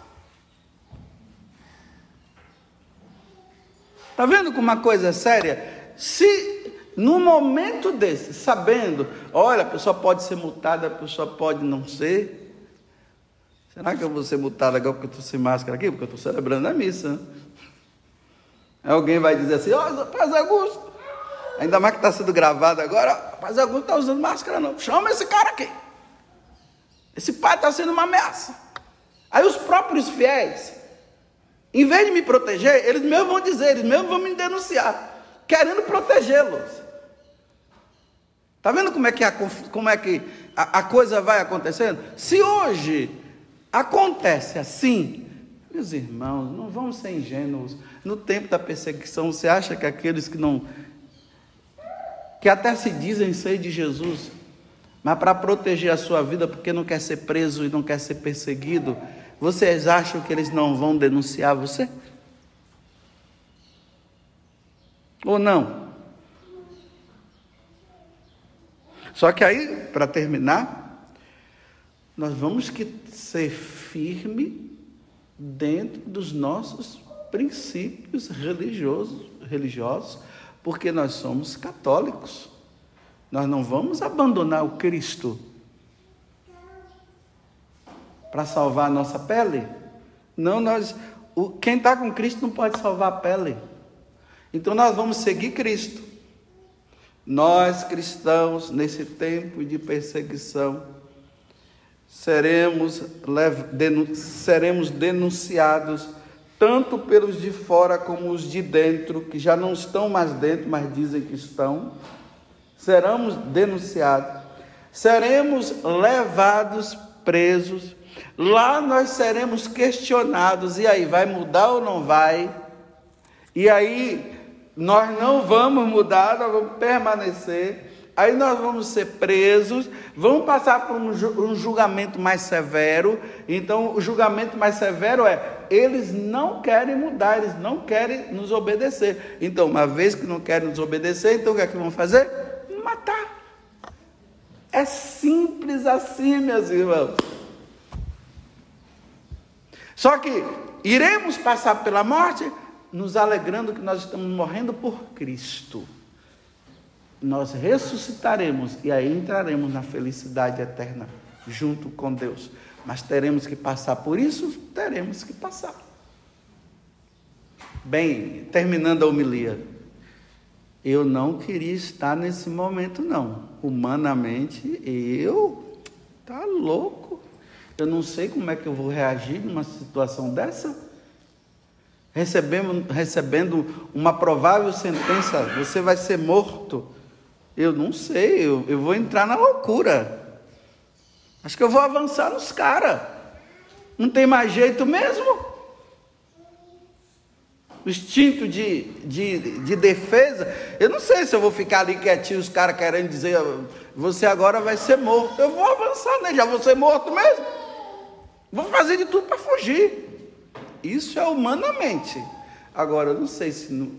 Está 4.22 4.37
vendo 4.37 4.52
como 4.52 4.62
uma 4.62 4.76
coisa 4.76 5.08
é 5.08 5.12
séria? 5.12 5.92
Se 5.96 6.70
no 6.96 7.18
momento 7.18 7.90
desse, 7.90 8.32
sabendo, 8.32 9.04
olha, 9.32 9.62
a 9.62 9.64
pessoa 9.64 9.92
pode 9.92 10.22
ser 10.22 10.37
multada, 10.37 10.87
a 10.87 10.90
pessoa 10.90 11.26
pode 11.26 11.64
não 11.64 11.88
ser. 11.88 12.54
Será 13.74 13.96
que 13.96 14.04
eu 14.04 14.08
vou 14.08 14.22
ser 14.22 14.37
multado 14.37 14.76
agora 14.76 14.92
porque 14.92 15.06
eu 15.06 15.11
estou 15.11 15.24
sem 15.24 15.40
máscara 15.40 15.74
aqui? 15.74 15.90
Porque 15.90 16.04
eu 16.04 16.14
estou 16.14 16.20
celebrando 16.20 16.68
a 16.68 16.72
missa. 16.72 17.20
Alguém 18.85 19.18
vai 19.18 19.35
dizer 19.35 19.54
assim, 19.54 19.72
ó, 19.72 19.90
oh, 19.90 20.06
Paz 20.06 20.32
Augusto, 20.32 20.92
ainda 21.58 21.80
mais 21.80 21.94
que 21.94 21.98
está 21.98 22.12
sendo 22.12 22.32
gravado 22.32 22.80
agora, 22.80 23.16
Paz 23.40 23.58
Augusto 23.58 23.80
está 23.80 23.96
usando 23.96 24.20
máscara 24.20 24.61
não. 24.61 24.78
Chama 24.78 25.11
esse 25.11 25.26
cara 25.26 25.48
aqui. 25.48 25.68
Esse 27.16 27.32
pai 27.32 27.56
está 27.56 27.72
sendo 27.72 27.90
uma 27.90 28.04
ameaça. 28.04 28.54
Aí 29.32 29.44
os 29.44 29.56
próprios 29.56 30.08
fiéis, 30.11 30.74
em 31.72 31.87
vez 31.87 32.06
de 32.06 32.12
me 32.12 32.22
proteger, 32.22 32.87
eles 32.87 33.02
mesmos 33.02 33.28
vão 33.28 33.40
dizer, 33.40 33.70
eles 33.70 33.85
mesmos 33.85 34.08
vão 34.08 34.18
me 34.18 34.35
denunciar 34.35 35.12
querendo 35.52 35.82
protegê-los. 35.82 36.82
Está 38.56 38.72
vendo 38.72 38.90
como 38.92 39.06
é 39.06 39.12
que, 39.12 39.22
a, 39.22 39.32
como 39.70 39.88
é 39.88 39.96
que 39.96 40.22
a, 40.56 40.78
a 40.78 40.82
coisa 40.85 41.20
vai 41.20 41.40
acontecendo? 41.40 41.98
Se 42.16 42.40
hoje 42.40 43.11
acontece 43.70 44.58
assim, 44.58 45.26
meus 45.70 45.92
irmãos, 45.92 46.56
não 46.56 46.70
vamos 46.70 46.96
ser 46.96 47.11
ingênuos. 47.11 47.76
No 48.04 48.16
tempo 48.16 48.48
da 48.48 48.58
perseguição, 48.58 49.32
você 49.32 49.46
acha 49.46 49.76
que 49.76 49.85
aqueles 49.85 50.26
que 50.28 50.38
não. 50.38 50.64
que 52.40 52.48
até 52.48 52.74
se 52.74 52.90
dizem 52.90 53.32
ser 53.32 53.58
de 53.58 53.70
Jesus, 53.70 54.30
mas 55.02 55.18
para 55.18 55.35
proteger 55.35 55.90
a 55.90 55.96
sua 55.96 56.22
vida, 56.22 56.48
porque 56.48 56.72
não 56.72 56.85
quer 56.85 57.00
ser 57.00 57.18
preso 57.18 57.64
e 57.64 57.68
não 57.68 57.82
quer 57.82 57.98
ser 57.98 58.16
perseguido, 58.16 58.96
vocês 59.42 59.88
acham 59.88 60.20
que 60.20 60.33
eles 60.33 60.52
não 60.52 60.76
vão 60.76 60.96
denunciar 60.96 61.57
você? 61.57 61.88
Ou 65.26 65.37
não? 65.37 65.88
Só 69.12 69.33
que 69.33 69.42
aí, 69.42 69.88
para 69.92 70.07
terminar, 70.07 71.12
nós 72.16 72.33
vamos 72.35 72.70
que 72.70 72.85
ser 73.11 73.50
firme 73.50 74.78
dentro 75.37 76.00
dos 76.02 76.33
nossos 76.33 77.00
princípios 77.33 78.28
religiosos, 78.28 79.26
religiosos, 79.50 80.20
porque 80.62 80.92
nós 80.92 81.14
somos 81.14 81.57
católicos. 81.57 82.48
Nós 83.28 83.48
não 83.48 83.64
vamos 83.64 84.02
abandonar 84.02 84.64
o 84.64 84.76
Cristo 84.76 85.37
para 88.33 88.45
salvar 88.45 88.87
a 88.87 88.92
nossa 88.92 89.21
pele. 89.21 89.64
Não, 90.37 90.61
nós, 90.61 90.97
o, 91.37 91.51
quem 91.51 91.77
está 91.77 91.97
com 91.97 92.12
Cristo 92.12 92.42
não 92.42 92.51
pode 92.51 92.81
salvar 92.81 93.12
a 93.12 93.16
pele. 93.16 93.57
Então 94.53 94.75
nós 94.75 94.97
vamos 94.97 95.18
seguir 95.18 95.53
Cristo. 95.53 96.03
Nós 97.25 97.85
cristãos, 97.85 98.71
nesse 98.71 99.05
tempo 99.05 99.64
de 99.64 99.79
perseguição, 99.79 100.83
seremos, 102.09 103.01
seremos 104.14 104.90
denunciados 104.90 106.09
tanto 106.59 106.99
pelos 106.99 107.40
de 107.40 107.51
fora 107.53 107.99
como 107.99 108.31
os 108.31 108.42
de 108.42 108.61
dentro, 108.61 109.21
que 109.21 109.38
já 109.38 109.57
não 109.57 109.73
estão 109.73 110.09
mais 110.09 110.33
dentro, 110.33 110.68
mas 110.68 110.92
dizem 110.92 111.21
que 111.21 111.35
estão 111.35 111.92
seremos 112.83 113.37
denunciados, 113.37 114.42
seremos 114.90 115.73
levados 115.85 116.99
presos, 117.25 117.95
lá 118.37 118.81
nós 118.81 119.11
seremos 119.11 119.66
questionados, 119.66 120.79
e 120.79 120.87
aí, 120.87 121.05
vai 121.05 121.27
mudar 121.27 121.68
ou 121.68 121.81
não 121.81 122.05
vai? 122.05 122.51
E 123.55 123.68
aí, 123.68 124.40
nós 124.77 125.18
não 125.21 125.42
vamos 125.42 125.87
mudar, 125.88 126.38
nós 126.38 126.53
vamos 126.53 126.73
permanecer. 126.79 127.90
Aí 128.14 128.35
nós 128.35 128.59
vamos 128.59 128.88
ser 128.88 129.07
presos, 129.07 129.88
vamos 130.14 130.45
passar 130.45 130.87
por 130.87 130.97
um 130.97 131.55
julgamento 131.55 132.21
mais 132.21 132.42
severo. 132.42 133.18
Então, 133.49 133.95
o 133.95 134.03
julgamento 134.03 134.55
mais 134.55 134.75
severo 134.75 135.27
é: 135.27 135.40
eles 135.71 136.12
não 136.12 136.61
querem 136.61 136.95
mudar, 136.95 137.38
eles 137.38 137.59
não 137.59 137.81
querem 137.81 138.31
nos 138.31 138.53
obedecer. 138.53 139.38
Então, 139.40 139.66
uma 139.66 139.87
vez 139.87 140.14
que 140.14 140.27
não 140.27 140.40
querem 140.40 140.68
nos 140.68 140.79
obedecer, 140.79 141.40
então 141.40 141.55
o 141.55 141.57
que 141.57 141.62
é 141.62 141.66
que 141.66 141.77
vão 141.77 141.90
fazer? 141.90 142.29
matar. 142.83 143.42
É 144.71 144.85
simples 144.85 145.87
assim, 145.87 146.38
meus 146.38 146.71
irmãos. 146.71 147.16
Só 149.94 150.18
que 150.18 150.44
iremos 150.85 151.37
passar 151.37 151.83
pela 151.85 152.02
morte 152.02 152.50
nos 152.92 153.16
alegrando 153.16 153.72
que 153.72 153.81
nós 153.81 154.05
estamos 154.05 154.26
morrendo 154.26 154.72
por 154.72 154.98
Cristo. 155.14 155.87
Nós 157.20 157.52
ressuscitaremos 157.52 158.78
e 158.85 158.90
aí 158.90 159.11
entraremos 159.11 159.72
na 159.72 159.83
felicidade 159.83 160.61
eterna 160.61 161.09
junto 161.46 161.88
com 161.90 162.12
Deus. 162.12 162.50
Mas 162.85 163.00
teremos 163.00 163.46
que 163.46 163.55
passar 163.55 163.96
por 163.96 164.18
isso? 164.18 164.50
Teremos 164.74 165.22
que 165.22 165.33
passar. 165.33 165.74
Bem, 167.85 168.44
terminando 168.50 169.05
a 169.05 169.07
homilia. 169.07 169.59
Eu 170.85 171.05
não 171.05 171.38
queria 171.38 171.72
estar 171.72 172.16
nesse 172.16 172.50
momento, 172.50 173.02
não. 173.02 173.48
Humanamente, 173.62 174.81
eu 174.85 175.81
tá 176.26 176.44
louco. 176.44 177.21
Eu 177.83 177.87
não 177.87 178.01
sei 178.01 178.29
como 178.29 178.49
é 178.49 178.55
que 178.55 178.64
eu 178.64 178.73
vou 178.73 178.88
reagir 178.88 179.40
numa 179.40 179.64
situação 179.64 180.33
dessa. 180.33 180.73
Recebendo, 182.12 182.88
recebendo 182.92 183.88
uma 183.92 184.16
provável 184.16 184.73
sentença, 184.73 185.42
você 185.59 185.81
vai 185.81 185.97
ser 185.97 186.16
morto. 186.16 186.87
Eu 187.57 187.73
não 187.73 187.92
sei, 187.92 188.47
eu, 188.47 188.64
eu 188.68 188.81
vou 188.81 188.95
entrar 188.95 189.27
na 189.27 189.35
loucura. 189.35 190.40
Acho 191.42 191.57
que 191.57 191.62
eu 191.64 191.68
vou 191.68 191.81
avançar 191.81 192.31
nos 192.31 192.53
caras. 192.53 193.01
Não 193.99 194.09
tem 194.09 194.29
mais 194.29 194.53
jeito 194.53 194.87
mesmo 194.87 195.51
o 197.85 197.90
instinto 197.90 198.47
de, 198.47 198.83
de, 199.05 199.59
de 199.59 199.75
defesa, 199.75 200.47
eu 200.79 200.88
não 200.88 201.01
sei 201.01 201.27
se 201.27 201.35
eu 201.35 201.40
vou 201.40 201.51
ficar 201.51 201.81
ali 201.81 201.97
quietinho, 201.97 202.38
os 202.38 202.49
caras 202.49 202.77
querendo 202.77 203.09
dizer, 203.09 203.37
você 203.97 204.25
agora 204.25 204.61
vai 204.61 204.77
ser 204.77 204.97
morto. 204.97 205.40
Eu 205.40 205.51
vou 205.51 205.68
avançar, 205.68 206.23
né? 206.23 206.33
Já 206.33 206.45
vou 206.45 206.62
ser 206.62 206.77
morto 206.77 207.11
mesmo. 207.11 207.62
Vou 208.52 208.66
fazer 208.66 208.98
de 208.98 209.06
tudo 209.06 209.26
para 209.26 209.38
fugir. 209.38 210.34
Isso 210.82 211.18
é 211.18 211.26
humanamente. 211.26 212.22
Agora, 212.74 213.10
eu 213.10 213.20
não 213.20 213.26
sei 213.26 213.50
se, 213.50 213.90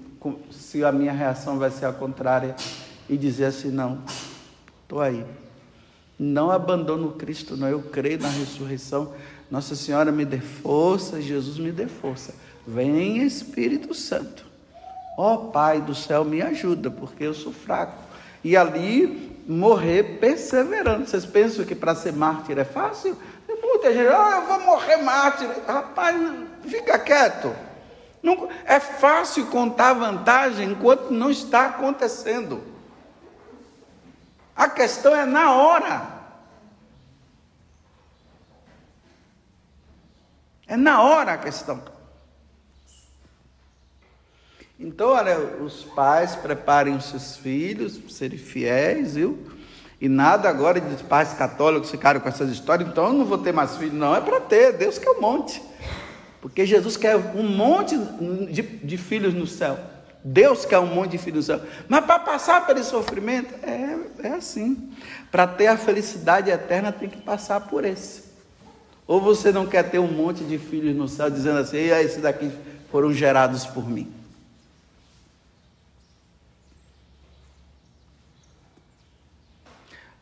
se 0.52 0.84
a 0.84 0.92
minha 0.92 1.12
reação 1.12 1.58
vai 1.58 1.72
ser 1.72 1.88
a 1.88 1.92
contrária 1.92 2.56
e 3.10 3.18
dizer 3.18 3.46
assim, 3.46 3.72
não, 3.72 4.04
estou 4.84 5.02
aí. 5.02 5.26
Não 6.20 6.52
abandono 6.52 7.14
Cristo, 7.14 7.58
não. 7.58 7.68
Eu 7.68 7.82
creio 7.82 8.20
na 8.20 8.30
ressurreição. 8.30 9.14
Nossa 9.50 9.76
Senhora 9.76 10.12
me 10.12 10.24
dê 10.24 10.40
força, 10.40 11.20
Jesus 11.20 11.58
me 11.58 11.72
dê 11.72 11.88
força. 11.88 12.36
Vem 12.68 13.24
Espírito 13.24 13.94
Santo. 13.96 14.46
Ó 15.18 15.34
oh, 15.34 15.38
Pai 15.50 15.82
do 15.82 15.94
céu, 15.96 16.24
me 16.24 16.42
ajuda, 16.42 16.92
porque 16.92 17.24
eu 17.24 17.34
sou 17.34 17.52
fraco. 17.52 18.02
E 18.44 18.56
ali 18.56 19.34
morrer 19.48 20.20
perseverando. 20.20 21.06
Vocês 21.06 21.26
pensam 21.26 21.66
que 21.66 21.76
para 21.76 21.96
ser 21.96 22.14
mártir 22.14 22.58
é 22.58 22.64
fácil? 22.64 23.18
Muita 23.64 23.94
gente, 23.94 24.08
ah, 24.08 24.42
eu 24.42 24.48
vou 24.48 24.60
morrer 24.60 24.98
mártir. 24.98 25.48
Rapaz, 25.66 26.16
fica 26.68 27.00
quieto. 27.00 27.56
Não, 28.22 28.50
é 28.66 28.80
fácil 28.80 29.48
contar 29.48 29.94
vantagem 29.94 30.72
enquanto 30.72 31.12
não 31.12 31.32
está 31.32 31.68
acontecendo. 31.68 32.62
A 34.56 34.70
questão 34.70 35.16
é 35.16 35.26
na 35.26 35.54
hora. 35.54 36.08
É 40.68 40.76
na 40.76 41.02
hora 41.02 41.34
a 41.34 41.38
questão. 41.38 41.82
Então, 44.80 45.10
olha, 45.10 45.38
os 45.38 45.84
pais 45.84 46.36
preparem 46.36 46.96
os 46.96 47.06
seus 47.06 47.38
filhos 47.38 47.98
para 47.98 48.10
serem 48.10 48.38
fiéis, 48.38 49.16
viu? 49.16 49.63
E 50.04 50.10
nada 50.10 50.50
agora 50.50 50.82
de 50.82 51.02
pais 51.06 51.32
católicos 51.34 51.90
ficaram 51.90 52.20
com 52.20 52.28
essas 52.28 52.50
histórias, 52.50 52.90
então 52.90 53.06
eu 53.06 53.14
não 53.14 53.24
vou 53.24 53.38
ter 53.38 53.54
mais 53.54 53.78
filhos. 53.78 53.94
Não, 53.94 54.14
é 54.14 54.20
para 54.20 54.42
ter, 54.42 54.74
Deus 54.74 54.98
quer 54.98 55.12
um 55.12 55.22
monte. 55.22 55.64
Porque 56.42 56.66
Jesus 56.66 56.98
quer 56.98 57.16
um 57.16 57.48
monte 57.48 57.98
de, 58.52 58.64
de 58.64 58.98
filhos 58.98 59.34
no 59.34 59.48
céu. 59.48 59.80
Deus 60.22 60.66
quer 60.66 60.78
um 60.80 60.88
monte 60.88 61.12
de 61.12 61.18
filhos 61.18 61.48
no 61.48 61.56
céu. 61.56 61.66
Mas 61.88 62.04
para 62.04 62.20
passar 62.20 62.68
pelo 62.68 62.84
sofrimento, 62.84 63.56
é, 63.64 64.28
é 64.28 64.34
assim. 64.34 64.92
Para 65.32 65.48
ter 65.48 65.68
a 65.68 65.78
felicidade 65.78 66.52
eterna, 66.52 66.92
tem 66.92 67.08
que 67.08 67.22
passar 67.22 67.62
por 67.62 67.86
esse. 67.86 68.26
Ou 69.08 69.22
você 69.22 69.54
não 69.54 69.66
quer 69.66 69.90
ter 69.90 70.00
um 70.00 70.12
monte 70.12 70.44
de 70.44 70.58
filhos 70.58 70.94
no 70.98 71.08
céu, 71.08 71.30
dizendo 71.30 71.60
assim, 71.60 71.78
e 71.78 71.92
esses 71.92 72.22
daqui 72.22 72.52
foram 72.92 73.14
gerados 73.14 73.66
por 73.66 73.90
mim. 73.90 74.12